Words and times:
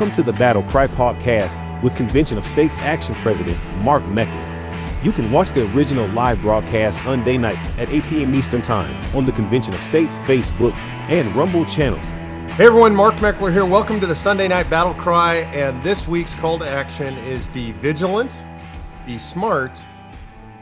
Welcome 0.00 0.16
to 0.16 0.22
the 0.22 0.38
Battle 0.38 0.62
Cry 0.62 0.86
podcast 0.86 1.82
with 1.82 1.94
Convention 1.94 2.38
of 2.38 2.46
States 2.46 2.78
Action 2.78 3.14
President 3.16 3.58
Mark 3.82 4.02
Meckler. 4.04 5.04
You 5.04 5.12
can 5.12 5.30
watch 5.30 5.50
the 5.50 5.70
original 5.74 6.08
live 6.08 6.40
broadcast 6.40 7.02
Sunday 7.04 7.36
nights 7.36 7.68
at 7.76 7.90
8 7.90 8.04
p.m. 8.04 8.34
Eastern 8.34 8.62
Time 8.62 8.96
on 9.14 9.26
the 9.26 9.32
Convention 9.32 9.74
of 9.74 9.82
States 9.82 10.16
Facebook 10.20 10.72
and 11.10 11.36
Rumble 11.36 11.66
channels. 11.66 12.06
Hey 12.54 12.64
everyone, 12.64 12.96
Mark 12.96 13.16
Meckler 13.16 13.52
here. 13.52 13.66
Welcome 13.66 14.00
to 14.00 14.06
the 14.06 14.14
Sunday 14.14 14.48
Night 14.48 14.70
Battle 14.70 14.94
Cry. 14.94 15.40
And 15.52 15.82
this 15.82 16.08
week's 16.08 16.34
call 16.34 16.58
to 16.60 16.66
action 16.66 17.18
is 17.18 17.48
be 17.48 17.72
vigilant, 17.72 18.42
be 19.04 19.18
smart, 19.18 19.84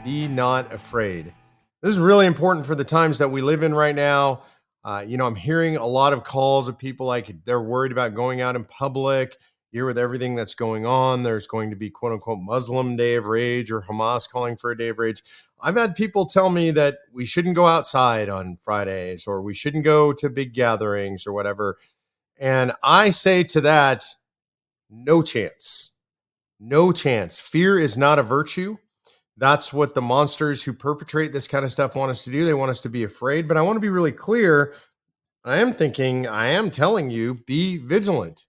be 0.03 0.27
not 0.27 0.73
afraid. 0.73 1.33
This 1.81 1.93
is 1.93 1.99
really 1.99 2.25
important 2.25 2.65
for 2.65 2.75
the 2.75 2.83
times 2.83 3.17
that 3.19 3.29
we 3.29 3.41
live 3.41 3.63
in 3.63 3.73
right 3.73 3.95
now. 3.95 4.41
Uh, 4.83 5.03
you 5.05 5.17
know, 5.17 5.25
I'm 5.25 5.35
hearing 5.35 5.75
a 5.75 5.85
lot 5.85 6.13
of 6.13 6.23
calls 6.23 6.69
of 6.69 6.77
people 6.77 7.05
like 7.05 7.43
they're 7.45 7.61
worried 7.61 7.91
about 7.91 8.15
going 8.15 8.41
out 8.41 8.55
in 8.55 8.65
public. 8.65 9.35
Here, 9.71 9.85
with 9.85 9.99
everything 9.99 10.33
that's 10.33 10.55
going 10.55 10.87
on, 10.87 11.21
there's 11.21 11.45
going 11.45 11.69
to 11.69 11.75
be 11.75 11.91
quote 11.91 12.11
unquote 12.11 12.39
Muslim 12.41 12.95
day 12.95 13.15
of 13.15 13.25
rage 13.25 13.69
or 13.69 13.81
Hamas 13.81 14.27
calling 14.27 14.57
for 14.57 14.71
a 14.71 14.77
day 14.77 14.87
of 14.87 14.97
rage. 14.97 15.21
I've 15.61 15.75
had 15.75 15.95
people 15.95 16.25
tell 16.25 16.49
me 16.49 16.71
that 16.71 16.97
we 17.13 17.23
shouldn't 17.25 17.55
go 17.55 17.67
outside 17.67 18.29
on 18.29 18.57
Fridays 18.57 19.27
or 19.27 19.43
we 19.43 19.53
shouldn't 19.53 19.83
go 19.83 20.11
to 20.13 20.29
big 20.29 20.53
gatherings 20.53 21.27
or 21.27 21.33
whatever. 21.33 21.77
And 22.39 22.71
I 22.81 23.11
say 23.11 23.43
to 23.43 23.61
that, 23.61 24.05
no 24.89 25.21
chance. 25.21 25.99
No 26.59 26.91
chance. 26.91 27.39
Fear 27.39 27.79
is 27.79 27.97
not 27.97 28.17
a 28.17 28.23
virtue. 28.23 28.77
That's 29.39 29.71
what 29.71 29.95
the 29.95 30.01
monsters 30.01 30.61
who 30.61 30.73
perpetrate 30.73 31.31
this 31.31 31.47
kind 31.47 31.63
of 31.63 31.71
stuff 31.71 31.95
want 31.95 32.11
us 32.11 32.25
to 32.25 32.31
do. 32.31 32.43
They 32.43 32.53
want 32.53 32.71
us 32.71 32.81
to 32.81 32.89
be 32.89 33.05
afraid. 33.05 33.47
But 33.47 33.55
I 33.55 33.61
want 33.61 33.77
to 33.77 33.81
be 33.81 33.89
really 33.89 34.11
clear. 34.11 34.73
I 35.45 35.57
am 35.57 35.71
thinking, 35.71 36.27
I 36.27 36.47
am 36.47 36.69
telling 36.69 37.09
you, 37.09 37.35
be 37.47 37.77
vigilant, 37.77 38.47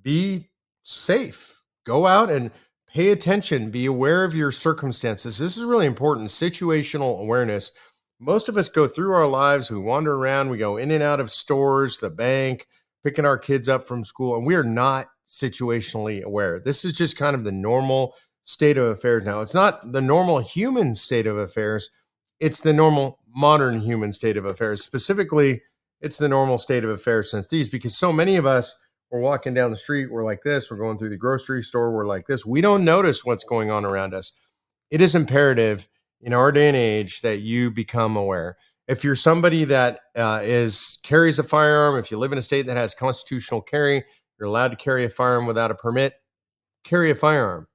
be 0.00 0.50
safe, 0.82 1.62
go 1.84 2.06
out 2.06 2.30
and 2.30 2.52
pay 2.86 3.10
attention, 3.10 3.72
be 3.72 3.86
aware 3.86 4.22
of 4.22 4.36
your 4.36 4.52
circumstances. 4.52 5.38
This 5.38 5.58
is 5.58 5.64
really 5.64 5.86
important 5.86 6.28
situational 6.28 7.20
awareness. 7.20 7.72
Most 8.20 8.48
of 8.48 8.56
us 8.56 8.68
go 8.68 8.86
through 8.86 9.12
our 9.12 9.26
lives, 9.26 9.72
we 9.72 9.78
wander 9.78 10.14
around, 10.14 10.48
we 10.48 10.58
go 10.58 10.76
in 10.76 10.92
and 10.92 11.02
out 11.02 11.18
of 11.18 11.32
stores, 11.32 11.98
the 11.98 12.10
bank, 12.10 12.68
picking 13.02 13.26
our 13.26 13.36
kids 13.36 13.68
up 13.68 13.84
from 13.84 14.04
school, 14.04 14.36
and 14.36 14.46
we 14.46 14.54
are 14.54 14.62
not 14.62 15.06
situationally 15.26 16.22
aware. 16.22 16.60
This 16.60 16.84
is 16.84 16.92
just 16.92 17.18
kind 17.18 17.34
of 17.34 17.42
the 17.42 17.52
normal 17.52 18.14
state 18.44 18.78
of 18.78 18.86
affairs 18.86 19.24
now. 19.24 19.40
It's 19.40 19.54
not 19.54 19.92
the 19.92 20.00
normal 20.00 20.38
human 20.38 20.94
state 20.94 21.26
of 21.26 21.36
affairs, 21.36 21.90
it's 22.40 22.60
the 22.60 22.72
normal 22.72 23.18
modern 23.34 23.80
human 23.80 24.12
state 24.12 24.36
of 24.36 24.44
affairs. 24.44 24.82
Specifically, 24.82 25.62
it's 26.00 26.18
the 26.18 26.28
normal 26.28 26.58
state 26.58 26.84
of 26.84 26.90
affairs 26.90 27.30
since 27.30 27.48
these, 27.48 27.68
because 27.68 27.96
so 27.96 28.12
many 28.12 28.36
of 28.36 28.46
us 28.46 28.78
we're 29.14 29.20
walking 29.20 29.54
down 29.54 29.70
the 29.70 29.76
street, 29.76 30.10
we're 30.10 30.24
like 30.24 30.42
this, 30.42 30.68
we're 30.70 30.76
going 30.76 30.98
through 30.98 31.10
the 31.10 31.16
grocery 31.16 31.62
store, 31.62 31.92
we're 31.92 32.06
like 32.06 32.26
this. 32.26 32.44
We 32.44 32.60
don't 32.60 32.84
notice 32.84 33.24
what's 33.24 33.44
going 33.44 33.70
on 33.70 33.84
around 33.84 34.12
us. 34.12 34.32
It 34.90 35.00
is 35.00 35.14
imperative 35.14 35.86
in 36.20 36.34
our 36.34 36.50
day 36.50 36.66
and 36.66 36.76
age 36.76 37.20
that 37.20 37.38
you 37.38 37.70
become 37.70 38.16
aware. 38.16 38.56
If 38.88 39.04
you're 39.04 39.14
somebody 39.14 39.62
that 39.64 40.00
uh, 40.16 40.40
is 40.42 40.98
carries 41.04 41.38
a 41.38 41.44
firearm, 41.44 41.96
if 41.96 42.10
you 42.10 42.18
live 42.18 42.32
in 42.32 42.38
a 42.38 42.42
state 42.42 42.66
that 42.66 42.76
has 42.76 42.92
constitutional 42.92 43.60
carry, 43.60 44.04
you're 44.38 44.48
allowed 44.48 44.72
to 44.72 44.76
carry 44.76 45.04
a 45.04 45.08
firearm 45.08 45.46
without 45.46 45.70
a 45.70 45.76
permit, 45.76 46.14
carry 46.82 47.12
a 47.12 47.14
firearm. 47.14 47.68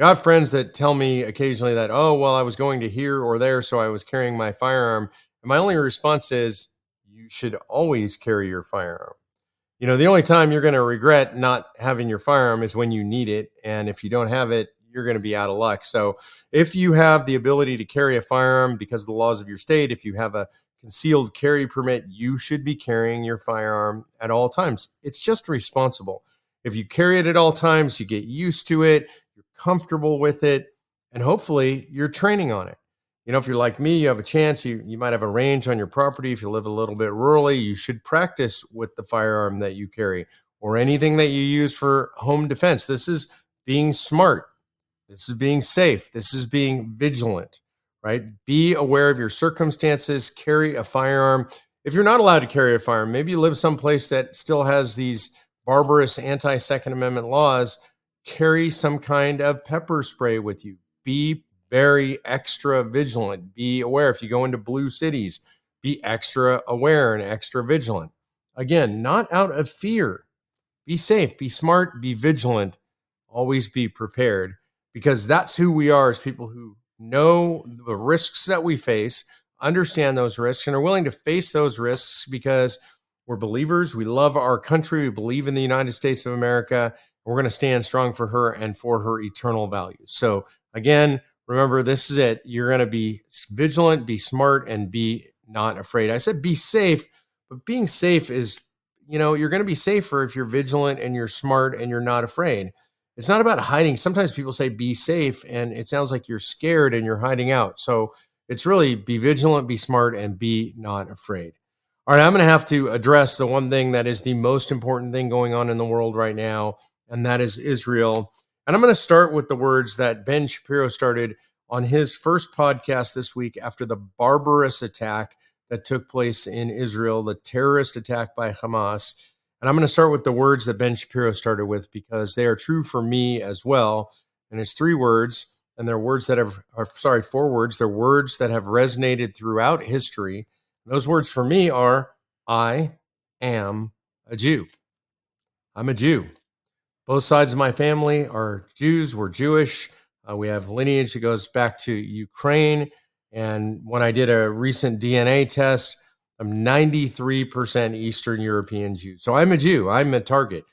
I 0.00 0.08
have 0.08 0.22
friends 0.22 0.50
that 0.50 0.74
tell 0.74 0.94
me 0.94 1.22
occasionally 1.22 1.74
that, 1.74 1.90
oh, 1.92 2.14
well, 2.14 2.34
I 2.34 2.42
was 2.42 2.56
going 2.56 2.80
to 2.80 2.88
here 2.88 3.22
or 3.22 3.38
there, 3.38 3.62
so 3.62 3.78
I 3.78 3.88
was 3.88 4.02
carrying 4.02 4.36
my 4.36 4.50
firearm. 4.50 5.08
And 5.42 5.48
my 5.48 5.56
only 5.56 5.76
response 5.76 6.32
is, 6.32 6.68
you 7.08 7.28
should 7.28 7.54
always 7.68 8.16
carry 8.16 8.48
your 8.48 8.64
firearm. 8.64 9.14
You 9.78 9.86
know, 9.86 9.96
the 9.96 10.08
only 10.08 10.22
time 10.22 10.50
you're 10.50 10.60
going 10.60 10.74
to 10.74 10.82
regret 10.82 11.36
not 11.36 11.66
having 11.78 12.08
your 12.08 12.18
firearm 12.18 12.62
is 12.64 12.74
when 12.74 12.90
you 12.90 13.04
need 13.04 13.28
it. 13.28 13.50
And 13.64 13.88
if 13.88 14.02
you 14.02 14.10
don't 14.10 14.28
have 14.28 14.50
it, 14.50 14.70
you're 14.90 15.04
going 15.04 15.16
to 15.16 15.20
be 15.20 15.36
out 15.36 15.50
of 15.50 15.58
luck. 15.58 15.84
So 15.84 16.16
if 16.50 16.74
you 16.74 16.92
have 16.94 17.26
the 17.26 17.34
ability 17.36 17.76
to 17.76 17.84
carry 17.84 18.16
a 18.16 18.22
firearm 18.22 18.76
because 18.76 19.02
of 19.02 19.06
the 19.06 19.12
laws 19.12 19.40
of 19.40 19.48
your 19.48 19.58
state, 19.58 19.92
if 19.92 20.04
you 20.04 20.14
have 20.14 20.34
a 20.34 20.48
concealed 20.80 21.34
carry 21.34 21.66
permit, 21.66 22.04
you 22.08 22.36
should 22.36 22.64
be 22.64 22.74
carrying 22.74 23.24
your 23.24 23.38
firearm 23.38 24.06
at 24.20 24.30
all 24.30 24.48
times. 24.48 24.90
It's 25.02 25.20
just 25.20 25.48
responsible. 25.48 26.24
If 26.64 26.74
you 26.74 26.86
carry 26.86 27.18
it 27.18 27.26
at 27.26 27.36
all 27.36 27.52
times, 27.52 28.00
you 28.00 28.06
get 28.06 28.24
used 28.24 28.66
to 28.68 28.82
it 28.82 29.08
comfortable 29.58 30.18
with 30.18 30.42
it, 30.42 30.68
and 31.12 31.22
hopefully 31.22 31.86
you're 31.90 32.08
training 32.08 32.52
on 32.52 32.68
it. 32.68 32.78
You 33.26 33.32
know, 33.32 33.38
if 33.38 33.46
you're 33.46 33.56
like 33.56 33.80
me, 33.80 33.98
you 33.98 34.08
have 34.08 34.18
a 34.18 34.24
chance, 34.24 34.64
you, 34.64 34.82
you 34.84 34.98
might 34.98 35.12
have 35.12 35.22
a 35.22 35.28
range 35.28 35.66
on 35.66 35.78
your 35.78 35.86
property. 35.86 36.32
If 36.32 36.42
you 36.42 36.50
live 36.50 36.66
a 36.66 36.70
little 36.70 36.94
bit 36.94 37.10
rurally, 37.10 37.62
you 37.62 37.74
should 37.74 38.04
practice 38.04 38.64
with 38.72 38.94
the 38.96 39.02
firearm 39.02 39.60
that 39.60 39.76
you 39.76 39.88
carry 39.88 40.26
or 40.60 40.76
anything 40.76 41.16
that 41.16 41.28
you 41.28 41.42
use 41.42 41.74
for 41.76 42.10
home 42.16 42.48
defense. 42.48 42.86
This 42.86 43.08
is 43.08 43.44
being 43.64 43.92
smart. 43.92 44.46
This 45.08 45.28
is 45.28 45.36
being 45.36 45.60
safe. 45.60 46.12
This 46.12 46.34
is 46.34 46.44
being 46.44 46.94
vigilant, 46.96 47.60
right? 48.02 48.24
Be 48.44 48.74
aware 48.74 49.08
of 49.08 49.18
your 49.18 49.30
circumstances, 49.30 50.30
carry 50.30 50.76
a 50.76 50.84
firearm. 50.84 51.48
If 51.84 51.94
you're 51.94 52.04
not 52.04 52.20
allowed 52.20 52.40
to 52.40 52.46
carry 52.46 52.74
a 52.74 52.78
firearm, 52.78 53.12
maybe 53.12 53.30
you 53.30 53.40
live 53.40 53.58
someplace 53.58 54.08
that 54.08 54.36
still 54.36 54.64
has 54.64 54.94
these 54.94 55.34
barbarous 55.66 56.18
anti 56.18 56.56
Second 56.58 56.92
Amendment 56.92 57.28
laws 57.28 57.78
carry 58.24 58.70
some 58.70 58.98
kind 58.98 59.40
of 59.40 59.64
pepper 59.64 60.02
spray 60.02 60.38
with 60.38 60.64
you. 60.64 60.76
Be 61.04 61.44
very 61.70 62.18
extra 62.24 62.82
vigilant. 62.84 63.54
Be 63.54 63.80
aware 63.80 64.10
if 64.10 64.22
you 64.22 64.28
go 64.28 64.44
into 64.44 64.58
blue 64.58 64.88
cities, 64.88 65.40
be 65.82 66.02
extra 66.04 66.62
aware 66.66 67.14
and 67.14 67.22
extra 67.22 67.64
vigilant. 67.64 68.12
Again, 68.56 69.02
not 69.02 69.32
out 69.32 69.50
of 69.50 69.68
fear. 69.68 70.24
Be 70.86 70.96
safe, 70.96 71.36
be 71.38 71.48
smart, 71.48 72.00
be 72.00 72.14
vigilant, 72.14 72.78
always 73.28 73.68
be 73.68 73.88
prepared 73.88 74.54
because 74.92 75.26
that's 75.26 75.56
who 75.56 75.72
we 75.72 75.90
are 75.90 76.10
as 76.10 76.18
people 76.18 76.48
who 76.48 76.76
know 76.98 77.64
the 77.86 77.96
risks 77.96 78.46
that 78.46 78.62
we 78.62 78.76
face, 78.76 79.24
understand 79.60 80.16
those 80.16 80.38
risks, 80.38 80.66
and 80.66 80.76
are 80.76 80.80
willing 80.80 81.04
to 81.04 81.10
face 81.10 81.52
those 81.52 81.78
risks 81.78 82.26
because 82.30 82.78
we're 83.26 83.36
believers. 83.36 83.94
We 83.94 84.04
love 84.04 84.36
our 84.36 84.58
country. 84.58 85.02
We 85.02 85.10
believe 85.10 85.48
in 85.48 85.54
the 85.54 85.62
United 85.62 85.92
States 85.92 86.26
of 86.26 86.32
America. 86.32 86.94
We're 87.24 87.34
going 87.34 87.44
to 87.44 87.50
stand 87.50 87.84
strong 87.84 88.12
for 88.12 88.26
her 88.28 88.50
and 88.50 88.76
for 88.76 89.02
her 89.02 89.20
eternal 89.20 89.66
values. 89.66 90.12
So, 90.12 90.46
again, 90.74 91.20
remember 91.46 91.82
this 91.82 92.10
is 92.10 92.18
it. 92.18 92.42
You're 92.44 92.68
going 92.68 92.80
to 92.80 92.86
be 92.86 93.20
vigilant, 93.50 94.06
be 94.06 94.18
smart, 94.18 94.68
and 94.68 94.90
be 94.90 95.26
not 95.48 95.78
afraid. 95.78 96.10
I 96.10 96.18
said 96.18 96.42
be 96.42 96.54
safe, 96.54 97.06
but 97.48 97.64
being 97.64 97.86
safe 97.86 98.30
is, 98.30 98.60
you 99.08 99.18
know, 99.18 99.34
you're 99.34 99.48
going 99.48 99.62
to 99.62 99.66
be 99.66 99.74
safer 99.74 100.22
if 100.22 100.36
you're 100.36 100.44
vigilant 100.44 101.00
and 101.00 101.14
you're 101.14 101.28
smart 101.28 101.80
and 101.80 101.90
you're 101.90 102.00
not 102.00 102.24
afraid. 102.24 102.72
It's 103.16 103.28
not 103.28 103.40
about 103.40 103.60
hiding. 103.60 103.96
Sometimes 103.96 104.32
people 104.32 104.52
say 104.52 104.68
be 104.68 104.92
safe, 104.92 105.44
and 105.48 105.72
it 105.72 105.88
sounds 105.88 106.10
like 106.10 106.28
you're 106.28 106.38
scared 106.38 106.94
and 106.94 107.06
you're 107.06 107.18
hiding 107.18 107.50
out. 107.50 107.78
So, 107.78 108.12
it's 108.48 108.66
really 108.66 108.94
be 108.94 109.18
vigilant, 109.18 109.68
be 109.68 109.76
smart, 109.76 110.14
and 110.14 110.38
be 110.38 110.74
not 110.76 111.10
afraid. 111.10 111.52
All 112.06 112.14
right, 112.14 112.22
I'm 112.22 112.32
going 112.32 112.44
to 112.44 112.50
have 112.50 112.66
to 112.66 112.88
address 112.88 113.38
the 113.38 113.46
one 113.46 113.70
thing 113.70 113.92
that 113.92 114.06
is 114.06 114.20
the 114.20 114.34
most 114.34 114.70
important 114.70 115.14
thing 115.14 115.30
going 115.30 115.54
on 115.54 115.70
in 115.70 115.78
the 115.78 115.84
world 115.86 116.14
right 116.16 116.36
now, 116.36 116.76
and 117.08 117.24
that 117.26 117.40
is 117.40 117.58
Israel. 117.58 118.32
And 118.66 118.74
I'm 118.74 118.82
going 118.82 118.90
to 118.90 119.00
start 119.00 119.32
with 119.32 119.48
the 119.48 119.56
words 119.56 119.96
that 119.96 120.24
Ben 120.24 120.46
Shapiro 120.46 120.88
started 120.88 121.36
on 121.68 121.84
his 121.84 122.14
first 122.14 122.54
podcast 122.54 123.14
this 123.14 123.34
week 123.34 123.58
after 123.62 123.84
the 123.84 123.96
barbarous 123.96 124.82
attack 124.82 125.36
that 125.70 125.84
took 125.84 126.08
place 126.08 126.46
in 126.46 126.70
Israel, 126.70 127.22
the 127.22 127.34
terrorist 127.34 127.96
attack 127.96 128.36
by 128.36 128.52
Hamas. 128.52 129.14
And 129.60 129.68
I'm 129.68 129.76
going 129.76 129.82
to 129.86 129.88
start 129.88 130.12
with 130.12 130.24
the 130.24 130.32
words 130.32 130.66
that 130.66 130.78
Ben 130.78 130.94
Shapiro 130.94 131.32
started 131.32 131.66
with 131.66 131.90
because 131.90 132.34
they 132.34 132.46
are 132.46 132.56
true 132.56 132.82
for 132.82 133.02
me 133.02 133.40
as 133.42 133.64
well. 133.64 134.10
And 134.50 134.60
it's 134.60 134.74
three 134.74 134.94
words, 134.94 135.54
and 135.76 135.88
they're 135.88 135.98
words 135.98 136.26
that 136.26 136.38
have, 136.38 136.62
are, 136.76 136.84
sorry, 136.84 137.22
four 137.22 137.50
words. 137.50 137.78
They're 137.78 137.88
words 137.88 138.38
that 138.38 138.50
have 138.50 138.64
resonated 138.64 139.34
throughout 139.34 139.82
history. 139.82 140.46
Those 140.86 141.08
words 141.08 141.30
for 141.30 141.44
me 141.44 141.70
are 141.70 142.10
I 142.46 142.98
am 143.40 143.92
a 144.26 144.36
Jew. 144.36 144.66
I'm 145.74 145.88
a 145.88 145.94
Jew. 145.94 146.26
Both 147.06 147.24
sides 147.24 147.52
of 147.52 147.58
my 147.58 147.70
family 147.70 148.26
are 148.26 148.64
Jews. 148.74 149.14
We're 149.14 149.28
Jewish. 149.28 149.90
Uh, 150.28 150.36
we 150.36 150.48
have 150.48 150.70
lineage 150.70 151.12
that 151.12 151.20
goes 151.20 151.48
back 151.48 151.76
to 151.80 151.92
Ukraine. 151.92 152.90
And 153.30 153.80
when 153.84 154.02
I 154.02 154.10
did 154.10 154.30
a 154.30 154.48
recent 154.48 155.02
DNA 155.02 155.46
test, 155.46 155.98
I'm 156.40 156.64
93% 156.64 157.94
Eastern 157.94 158.40
European 158.40 158.94
Jew. 158.94 159.18
So 159.18 159.34
I'm 159.34 159.52
a 159.52 159.58
Jew. 159.58 159.90
I'm 159.90 160.14
a 160.14 160.20
target. 160.20 160.64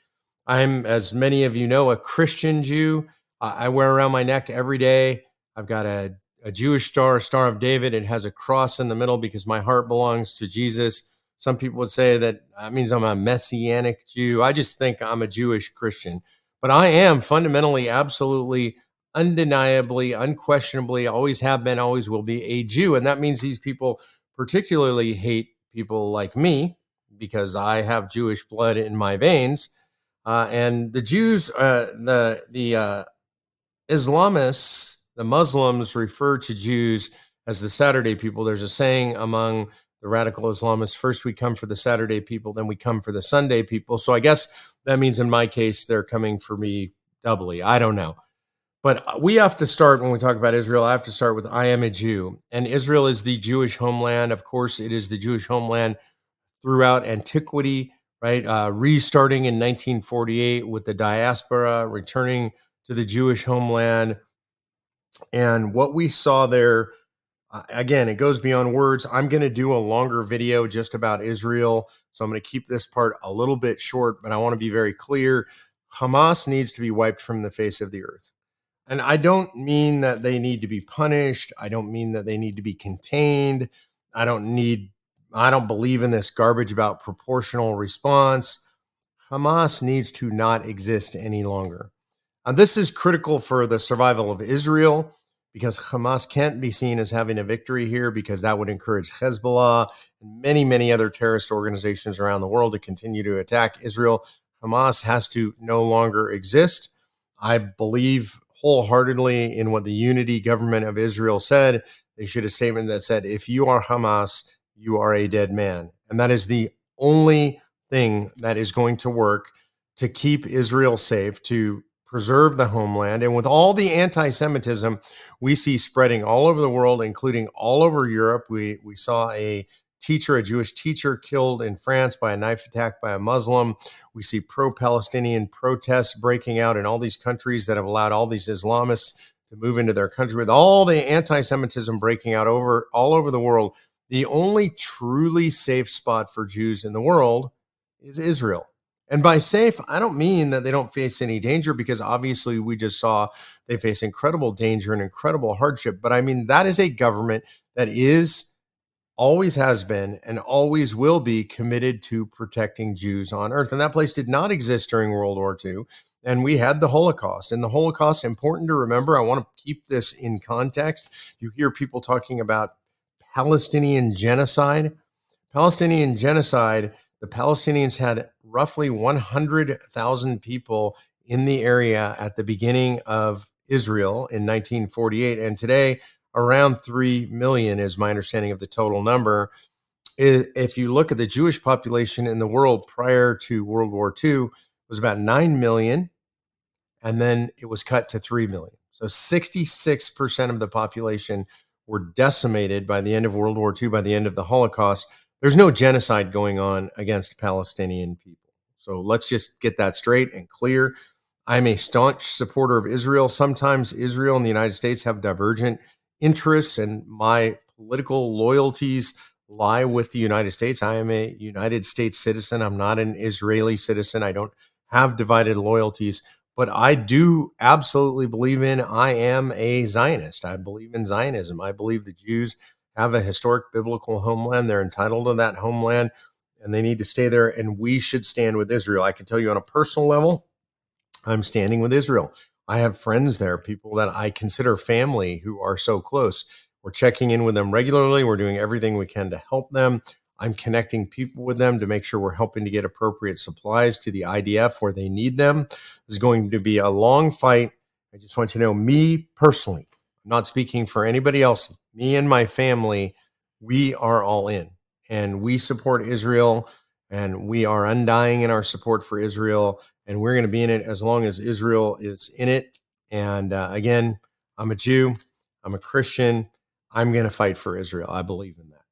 I'm, 0.46 0.86
as 0.86 1.12
many 1.12 1.44
of 1.44 1.54
you 1.54 1.68
know, 1.68 1.90
a 1.90 1.98
Christian 1.98 2.62
Jew. 2.62 3.06
I 3.40 3.68
wear 3.68 3.92
around 3.92 4.12
my 4.12 4.22
neck 4.22 4.48
every 4.48 4.78
day. 4.78 5.22
I've 5.54 5.66
got 5.66 5.84
a, 5.84 6.14
a 6.44 6.50
Jewish 6.50 6.86
star, 6.86 7.20
Star 7.20 7.46
of 7.48 7.58
David. 7.58 7.92
It 7.92 8.06
has 8.06 8.24
a 8.24 8.30
cross 8.30 8.80
in 8.80 8.88
the 8.88 8.94
middle 8.94 9.18
because 9.18 9.46
my 9.46 9.60
heart 9.60 9.86
belongs 9.86 10.32
to 10.34 10.48
Jesus. 10.48 11.11
Some 11.42 11.56
people 11.56 11.80
would 11.80 11.90
say 11.90 12.18
that 12.18 12.42
that 12.56 12.72
means 12.72 12.92
I'm 12.92 13.02
a 13.02 13.16
messianic 13.16 14.06
Jew. 14.06 14.44
I 14.44 14.52
just 14.52 14.78
think 14.78 15.02
I'm 15.02 15.22
a 15.22 15.26
Jewish 15.26 15.70
Christian. 15.70 16.20
But 16.60 16.70
I 16.70 16.86
am 16.86 17.20
fundamentally, 17.20 17.88
absolutely, 17.88 18.76
undeniably, 19.12 20.12
unquestionably, 20.12 21.08
always 21.08 21.40
have 21.40 21.64
been, 21.64 21.80
always 21.80 22.08
will 22.08 22.22
be 22.22 22.44
a 22.44 22.62
Jew. 22.62 22.94
And 22.94 23.04
that 23.08 23.18
means 23.18 23.40
these 23.40 23.58
people 23.58 24.00
particularly 24.36 25.14
hate 25.14 25.48
people 25.74 26.12
like 26.12 26.36
me 26.36 26.78
because 27.18 27.56
I 27.56 27.82
have 27.82 28.08
Jewish 28.08 28.44
blood 28.44 28.76
in 28.76 28.94
my 28.94 29.16
veins. 29.16 29.76
Uh, 30.24 30.48
and 30.52 30.92
the 30.92 31.02
Jews, 31.02 31.50
uh, 31.50 31.86
the 31.98 32.40
the 32.52 32.76
uh, 32.76 33.04
Islamists, 33.90 34.98
the 35.16 35.24
Muslims 35.24 35.96
refer 35.96 36.38
to 36.38 36.54
Jews 36.54 37.10
as 37.48 37.60
the 37.60 37.68
Saturday 37.68 38.14
people. 38.14 38.44
There's 38.44 38.62
a 38.62 38.68
saying 38.68 39.16
among 39.16 39.72
the 40.02 40.08
radical 40.08 40.44
Islamists 40.44 40.96
first 40.96 41.24
we 41.24 41.32
come 41.32 41.54
for 41.54 41.66
the 41.66 41.76
Saturday 41.76 42.20
people, 42.20 42.52
then 42.52 42.66
we 42.66 42.76
come 42.76 43.00
for 43.00 43.12
the 43.12 43.22
Sunday 43.22 43.62
people. 43.62 43.96
So 43.98 44.12
I 44.12 44.20
guess 44.20 44.74
that 44.84 44.98
means 44.98 45.20
in 45.20 45.30
my 45.30 45.46
case, 45.46 45.86
they're 45.86 46.02
coming 46.02 46.38
for 46.38 46.56
me 46.56 46.92
doubly. 47.22 47.62
I 47.62 47.78
don't 47.78 47.94
know. 47.94 48.16
But 48.82 49.22
we 49.22 49.36
have 49.36 49.56
to 49.58 49.66
start 49.66 50.02
when 50.02 50.10
we 50.10 50.18
talk 50.18 50.36
about 50.36 50.54
Israel. 50.54 50.82
I 50.82 50.90
have 50.90 51.04
to 51.04 51.12
start 51.12 51.36
with 51.36 51.46
I 51.46 51.66
am 51.66 51.84
a 51.84 51.90
Jew. 51.90 52.40
And 52.50 52.66
Israel 52.66 53.06
is 53.06 53.22
the 53.22 53.38
Jewish 53.38 53.76
homeland. 53.76 54.32
Of 54.32 54.44
course, 54.44 54.80
it 54.80 54.92
is 54.92 55.08
the 55.08 55.18
Jewish 55.18 55.46
homeland 55.46 55.96
throughout 56.62 57.06
antiquity, 57.06 57.92
right? 58.20 58.44
Uh, 58.44 58.72
restarting 58.72 59.44
in 59.44 59.54
1948 59.54 60.66
with 60.66 60.84
the 60.84 60.94
diaspora, 60.94 61.86
returning 61.86 62.50
to 62.86 62.94
the 62.94 63.04
Jewish 63.04 63.44
homeland. 63.44 64.16
And 65.32 65.72
what 65.72 65.94
we 65.94 66.08
saw 66.08 66.46
there 66.46 66.90
again, 67.68 68.08
it 68.08 68.16
goes 68.16 68.38
beyond 68.38 68.72
words. 68.72 69.06
I'm 69.12 69.28
going 69.28 69.42
to 69.42 69.50
do 69.50 69.72
a 69.72 69.76
longer 69.76 70.22
video 70.22 70.66
just 70.66 70.94
about 70.94 71.24
Israel. 71.24 71.88
So 72.12 72.24
I'm 72.24 72.30
going 72.30 72.40
to 72.40 72.50
keep 72.50 72.66
this 72.66 72.86
part 72.86 73.16
a 73.22 73.32
little 73.32 73.56
bit 73.56 73.80
short, 73.80 74.22
but 74.22 74.32
I 74.32 74.36
want 74.36 74.54
to 74.54 74.58
be 74.58 74.70
very 74.70 74.94
clear. 74.94 75.46
Hamas 75.94 76.48
needs 76.48 76.72
to 76.72 76.80
be 76.80 76.90
wiped 76.90 77.20
from 77.20 77.42
the 77.42 77.50
face 77.50 77.80
of 77.80 77.90
the 77.90 78.04
earth. 78.04 78.30
And 78.88 79.00
I 79.00 79.16
don't 79.16 79.54
mean 79.54 80.00
that 80.00 80.22
they 80.22 80.38
need 80.38 80.60
to 80.62 80.66
be 80.66 80.80
punished. 80.80 81.52
I 81.60 81.68
don't 81.68 81.92
mean 81.92 82.12
that 82.12 82.26
they 82.26 82.38
need 82.38 82.56
to 82.56 82.62
be 82.62 82.74
contained. 82.74 83.68
I 84.14 84.24
don't 84.24 84.54
need, 84.54 84.90
I 85.32 85.50
don't 85.50 85.66
believe 85.66 86.02
in 86.02 86.10
this 86.10 86.30
garbage 86.30 86.72
about 86.72 87.02
proportional 87.02 87.76
response. 87.76 88.66
Hamas 89.30 89.82
needs 89.82 90.10
to 90.12 90.30
not 90.30 90.66
exist 90.66 91.16
any 91.18 91.44
longer. 91.44 91.90
And 92.44 92.56
this 92.56 92.76
is 92.76 92.90
critical 92.90 93.38
for 93.38 93.66
the 93.66 93.78
survival 93.78 94.30
of 94.30 94.40
Israel 94.40 95.14
because 95.52 95.76
Hamas 95.76 96.28
can't 96.28 96.60
be 96.60 96.70
seen 96.70 96.98
as 96.98 97.10
having 97.10 97.38
a 97.38 97.44
victory 97.44 97.86
here 97.86 98.10
because 98.10 98.42
that 98.42 98.58
would 98.58 98.68
encourage 98.68 99.10
Hezbollah 99.10 99.88
and 100.20 100.40
many, 100.40 100.64
many 100.64 100.90
other 100.90 101.08
terrorist 101.08 101.50
organizations 101.50 102.18
around 102.18 102.40
the 102.40 102.48
world 102.48 102.72
to 102.72 102.78
continue 102.78 103.22
to 103.22 103.38
attack 103.38 103.76
Israel. 103.84 104.24
Hamas 104.62 105.04
has 105.04 105.28
to 105.28 105.54
no 105.60 105.82
longer 105.82 106.30
exist. 106.30 106.96
I 107.40 107.58
believe 107.58 108.38
wholeheartedly 108.62 109.56
in 109.56 109.72
what 109.72 109.84
the 109.84 109.92
unity 109.92 110.40
government 110.40 110.86
of 110.86 110.96
Israel 110.96 111.40
said. 111.40 111.82
They 112.16 112.24
issued 112.24 112.44
a 112.44 112.50
statement 112.50 112.88
that 112.88 113.02
said, 113.02 113.26
if 113.26 113.48
you 113.48 113.66
are 113.66 113.82
Hamas, 113.82 114.48
you 114.76 114.98
are 114.98 115.14
a 115.14 115.28
dead 115.28 115.50
man. 115.50 115.90
And 116.08 116.20
that 116.20 116.30
is 116.30 116.46
the 116.46 116.70
only 116.98 117.60
thing 117.90 118.30
that 118.36 118.56
is 118.56 118.70
going 118.72 118.96
to 118.98 119.10
work 119.10 119.50
to 119.96 120.08
keep 120.08 120.46
Israel 120.46 120.96
safe, 120.96 121.42
to 121.42 121.82
preserve 122.12 122.58
the 122.58 122.68
homeland. 122.68 123.22
And 123.22 123.34
with 123.34 123.46
all 123.46 123.72
the 123.72 123.90
anti 123.90 124.28
Semitism 124.28 125.00
we 125.40 125.54
see 125.54 125.78
spreading 125.78 126.22
all 126.22 126.46
over 126.46 126.60
the 126.60 126.68
world, 126.68 127.02
including 127.02 127.48
all 127.54 127.82
over 127.82 128.06
Europe, 128.06 128.44
we, 128.50 128.78
we 128.84 128.94
saw 128.94 129.30
a 129.30 129.66
teacher, 129.98 130.36
a 130.36 130.42
Jewish 130.42 130.74
teacher, 130.74 131.16
killed 131.16 131.62
in 131.62 131.74
France 131.74 132.14
by 132.14 132.34
a 132.34 132.36
knife 132.36 132.66
attack 132.66 133.00
by 133.00 133.14
a 133.14 133.18
Muslim. 133.18 133.76
We 134.12 134.20
see 134.20 134.40
pro 134.40 134.70
Palestinian 134.70 135.48
protests 135.48 136.14
breaking 136.20 136.58
out 136.58 136.76
in 136.76 136.84
all 136.84 136.98
these 136.98 137.16
countries 137.16 137.64
that 137.64 137.78
have 137.78 137.86
allowed 137.86 138.12
all 138.12 138.26
these 138.26 138.46
Islamists 138.46 139.32
to 139.46 139.56
move 139.56 139.78
into 139.78 139.94
their 139.94 140.10
country. 140.10 140.36
With 140.36 140.50
all 140.50 140.84
the 140.84 141.10
anti 141.10 141.40
Semitism 141.40 141.98
breaking 141.98 142.34
out 142.34 142.46
over 142.46 142.88
all 142.92 143.14
over 143.14 143.30
the 143.30 143.40
world, 143.40 143.74
the 144.10 144.26
only 144.26 144.68
truly 144.68 145.48
safe 145.48 145.88
spot 145.88 146.34
for 146.34 146.44
Jews 146.44 146.84
in 146.84 146.92
the 146.92 147.00
world 147.00 147.52
is 148.02 148.18
Israel. 148.18 148.66
And 149.12 149.22
by 149.22 149.36
safe, 149.36 149.78
I 149.88 149.98
don't 149.98 150.16
mean 150.16 150.50
that 150.50 150.64
they 150.64 150.70
don't 150.70 150.92
face 150.92 151.20
any 151.20 151.38
danger 151.38 151.74
because 151.74 152.00
obviously 152.00 152.58
we 152.58 152.76
just 152.76 152.98
saw 152.98 153.28
they 153.68 153.76
face 153.76 154.02
incredible 154.02 154.52
danger 154.52 154.94
and 154.94 155.02
incredible 155.02 155.54
hardship. 155.54 156.00
But 156.00 156.14
I 156.14 156.22
mean, 156.22 156.46
that 156.46 156.64
is 156.64 156.80
a 156.80 156.88
government 156.88 157.44
that 157.76 157.88
is, 157.88 158.54
always 159.16 159.54
has 159.56 159.84
been, 159.84 160.18
and 160.24 160.38
always 160.38 160.96
will 160.96 161.20
be 161.20 161.44
committed 161.44 162.02
to 162.02 162.24
protecting 162.24 162.94
Jews 162.94 163.34
on 163.34 163.52
earth. 163.52 163.70
And 163.70 163.80
that 163.82 163.92
place 163.92 164.14
did 164.14 164.28
not 164.28 164.50
exist 164.50 164.88
during 164.88 165.10
World 165.10 165.36
War 165.36 165.56
II. 165.62 165.84
And 166.24 166.42
we 166.42 166.56
had 166.56 166.80
the 166.80 166.88
Holocaust. 166.88 167.52
And 167.52 167.62
the 167.62 167.68
Holocaust, 167.68 168.24
important 168.24 168.68
to 168.68 168.74
remember, 168.74 169.18
I 169.18 169.20
want 169.20 169.42
to 169.42 169.62
keep 169.62 169.86
this 169.88 170.12
in 170.12 170.38
context. 170.38 171.36
You 171.38 171.50
hear 171.54 171.70
people 171.70 172.00
talking 172.00 172.40
about 172.40 172.76
Palestinian 173.34 174.14
genocide. 174.14 174.92
Palestinian 175.52 176.16
genocide, 176.16 176.94
the 177.22 177.28
Palestinians 177.28 177.98
had 177.98 178.28
roughly 178.42 178.90
100,000 178.90 180.42
people 180.42 180.96
in 181.24 181.44
the 181.44 181.62
area 181.62 182.16
at 182.18 182.34
the 182.34 182.42
beginning 182.42 182.98
of 183.06 183.46
Israel 183.68 184.26
in 184.26 184.44
1948. 184.44 185.38
And 185.38 185.56
today, 185.56 186.00
around 186.34 186.78
3 186.78 187.28
million 187.30 187.78
is 187.78 187.96
my 187.96 188.10
understanding 188.10 188.50
of 188.50 188.58
the 188.58 188.66
total 188.66 189.04
number. 189.04 189.52
If 190.18 190.76
you 190.76 190.92
look 190.92 191.12
at 191.12 191.16
the 191.16 191.28
Jewish 191.28 191.62
population 191.62 192.26
in 192.26 192.40
the 192.40 192.46
world 192.48 192.88
prior 192.88 193.36
to 193.42 193.64
World 193.64 193.92
War 193.92 194.12
II, 194.22 194.46
it 194.46 194.50
was 194.88 194.98
about 194.98 195.20
9 195.20 195.60
million. 195.60 196.10
And 197.04 197.20
then 197.20 197.50
it 197.56 197.66
was 197.66 197.84
cut 197.84 198.08
to 198.10 198.18
3 198.18 198.48
million. 198.48 198.74
So 198.90 199.06
66% 199.06 200.50
of 200.50 200.58
the 200.58 200.68
population 200.68 201.46
were 201.86 202.00
decimated 202.00 202.84
by 202.84 203.00
the 203.00 203.14
end 203.14 203.26
of 203.26 203.34
World 203.36 203.56
War 203.56 203.72
II, 203.80 203.88
by 203.88 204.00
the 204.00 204.14
end 204.14 204.26
of 204.26 204.34
the 204.34 204.44
Holocaust. 204.44 205.06
There's 205.42 205.56
no 205.56 205.72
genocide 205.72 206.30
going 206.30 206.60
on 206.60 206.90
against 206.96 207.38
Palestinian 207.38 208.14
people. 208.14 208.52
So 208.76 209.00
let's 209.00 209.28
just 209.28 209.60
get 209.60 209.76
that 209.76 209.96
straight 209.96 210.32
and 210.32 210.48
clear. 210.48 210.94
I'm 211.48 211.66
a 211.66 211.74
staunch 211.74 212.22
supporter 212.22 212.78
of 212.78 212.86
Israel. 212.86 213.28
Sometimes 213.28 213.92
Israel 213.92 214.36
and 214.36 214.44
the 214.44 214.50
United 214.50 214.74
States 214.74 215.02
have 215.02 215.20
divergent 215.20 215.80
interests, 216.20 216.78
and 216.78 217.04
my 217.08 217.58
political 217.76 218.38
loyalties 218.38 219.18
lie 219.48 219.84
with 219.84 220.12
the 220.12 220.20
United 220.20 220.52
States. 220.52 220.80
I 220.80 220.94
am 220.94 221.10
a 221.10 221.34
United 221.36 221.84
States 221.86 222.20
citizen. 222.20 222.62
I'm 222.62 222.76
not 222.76 223.00
an 223.00 223.16
Israeli 223.16 223.74
citizen. 223.74 224.22
I 224.22 224.30
don't 224.30 224.52
have 224.92 225.16
divided 225.16 225.56
loyalties, 225.56 226.22
but 226.56 226.68
I 226.68 226.94
do 226.94 227.50
absolutely 227.58 228.28
believe 228.28 228.62
in, 228.62 228.80
I 228.80 229.14
am 229.14 229.50
a 229.56 229.86
Zionist. 229.86 230.44
I 230.44 230.56
believe 230.56 230.94
in 230.94 231.04
Zionism. 231.04 231.60
I 231.60 231.72
believe 231.72 232.04
the 232.04 232.12
Jews 232.12 232.56
have 232.96 233.14
a 233.14 233.20
historic 233.20 233.72
biblical 233.72 234.20
homeland. 234.20 234.68
They're 234.68 234.82
entitled 234.82 235.26
to 235.26 235.34
that 235.34 235.56
homeland 235.56 236.10
and 236.62 236.72
they 236.72 236.82
need 236.82 236.98
to 236.98 237.04
stay 237.04 237.28
there. 237.28 237.48
And 237.48 237.78
we 237.78 237.98
should 237.98 238.24
stand 238.24 238.56
with 238.56 238.70
Israel. 238.70 239.04
I 239.04 239.12
can 239.12 239.26
tell 239.26 239.38
you 239.38 239.50
on 239.50 239.56
a 239.56 239.62
personal 239.62 240.08
level, 240.08 240.46
I'm 241.24 241.42
standing 241.42 241.80
with 241.80 241.92
Israel. 241.92 242.32
I 242.68 242.78
have 242.78 242.98
friends 242.98 243.38
there, 243.38 243.58
people 243.58 243.94
that 243.96 244.08
I 244.08 244.30
consider 244.30 244.76
family 244.76 245.38
who 245.38 245.60
are 245.60 245.76
so 245.76 246.00
close. 246.00 246.68
We're 246.82 246.90
checking 246.90 247.30
in 247.30 247.44
with 247.44 247.54
them 247.54 247.70
regularly. 247.70 248.24
We're 248.24 248.36
doing 248.36 248.58
everything 248.58 248.96
we 248.96 249.06
can 249.06 249.30
to 249.30 249.42
help 249.48 249.70
them. 249.70 250.02
I'm 250.38 250.54
connecting 250.54 251.06
people 251.06 251.44
with 251.44 251.58
them 251.58 251.78
to 251.78 251.86
make 251.86 252.04
sure 252.04 252.18
we're 252.18 252.34
helping 252.34 252.64
to 252.64 252.70
get 252.70 252.84
appropriate 252.84 253.38
supplies 253.38 253.98
to 253.98 254.10
the 254.10 254.22
IDF 254.22 254.80
where 254.80 254.92
they 254.92 255.08
need 255.08 255.38
them. 255.38 255.66
This 255.70 256.02
is 256.08 256.18
going 256.18 256.50
to 256.50 256.58
be 256.58 256.78
a 256.78 256.88
long 256.88 257.30
fight. 257.30 257.70
I 258.12 258.16
just 258.18 258.36
want 258.36 258.54
you 258.54 258.58
to 258.58 258.66
know, 258.66 258.74
me 258.74 259.28
personally, 259.36 259.86
not 260.24 260.46
speaking 260.46 260.86
for 260.86 261.04
anybody 261.04 261.42
else, 261.42 261.78
me 261.94 262.16
and 262.16 262.28
my 262.28 262.46
family, 262.46 263.14
we 263.60 263.94
are 263.94 264.22
all 264.22 264.48
in 264.48 264.70
and 265.08 265.40
we 265.40 265.58
support 265.58 266.06
Israel 266.06 266.68
and 267.10 267.46
we 267.46 267.64
are 267.64 267.86
undying 267.86 268.42
in 268.42 268.50
our 268.50 268.62
support 268.62 269.04
for 269.04 269.18
Israel 269.18 269.80
and 270.06 270.20
we're 270.20 270.34
going 270.34 270.44
to 270.44 270.48
be 270.48 270.62
in 270.62 270.70
it 270.70 270.82
as 270.82 271.02
long 271.02 271.24
as 271.24 271.38
Israel 271.38 271.96
is 272.00 272.34
in 272.38 272.48
it. 272.48 272.78
And 273.10 273.52
uh, 273.52 273.68
again, 273.72 274.18
I'm 274.58 274.70
a 274.70 274.74
Jew, 274.74 275.16
I'm 275.64 275.74
a 275.74 275.78
Christian, 275.78 276.48
I'm 276.90 277.12
going 277.12 277.24
to 277.24 277.30
fight 277.30 277.56
for 277.56 277.76
Israel. 277.76 278.10
I 278.10 278.22
believe 278.22 278.56
in 278.58 278.70
that. 278.70 278.82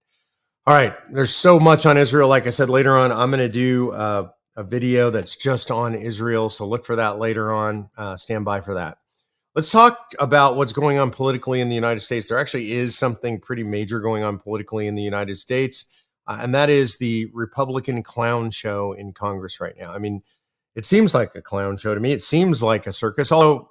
All 0.66 0.74
right, 0.74 0.94
there's 1.10 1.34
so 1.34 1.58
much 1.58 1.86
on 1.86 1.96
Israel. 1.96 2.28
Like 2.28 2.46
I 2.46 2.50
said, 2.50 2.70
later 2.70 2.96
on, 2.96 3.10
I'm 3.12 3.30
going 3.30 3.40
to 3.40 3.48
do 3.48 3.90
uh, 3.92 4.28
a 4.56 4.62
video 4.62 5.10
that's 5.10 5.36
just 5.36 5.70
on 5.70 5.94
Israel. 5.94 6.48
So 6.48 6.66
look 6.66 6.84
for 6.84 6.96
that 6.96 7.18
later 7.18 7.52
on. 7.52 7.88
Uh, 7.96 8.16
stand 8.16 8.44
by 8.44 8.60
for 8.60 8.74
that. 8.74 8.98
Let's 9.54 9.72
talk 9.72 10.12
about 10.20 10.56
what's 10.56 10.72
going 10.72 10.98
on 10.98 11.10
politically 11.10 11.60
in 11.60 11.68
the 11.68 11.74
United 11.74 12.00
States. 12.00 12.28
There 12.28 12.38
actually 12.38 12.72
is 12.72 12.96
something 12.96 13.40
pretty 13.40 13.64
major 13.64 14.00
going 14.00 14.22
on 14.22 14.38
politically 14.38 14.86
in 14.86 14.94
the 14.94 15.02
United 15.02 15.36
States 15.36 16.00
uh, 16.30 16.38
and 16.42 16.54
that 16.54 16.70
is 16.70 16.98
the 16.98 17.28
Republican 17.32 18.04
clown 18.04 18.50
show 18.50 18.92
in 18.92 19.12
Congress 19.12 19.60
right 19.60 19.74
now. 19.76 19.92
I 19.92 19.98
mean, 19.98 20.22
it 20.76 20.84
seems 20.84 21.12
like 21.12 21.34
a 21.34 21.42
clown 21.42 21.76
show 21.76 21.92
to 21.92 22.00
me. 22.00 22.12
It 22.12 22.22
seems 22.22 22.62
like 22.62 22.86
a 22.86 22.92
circus, 22.92 23.32
although 23.32 23.70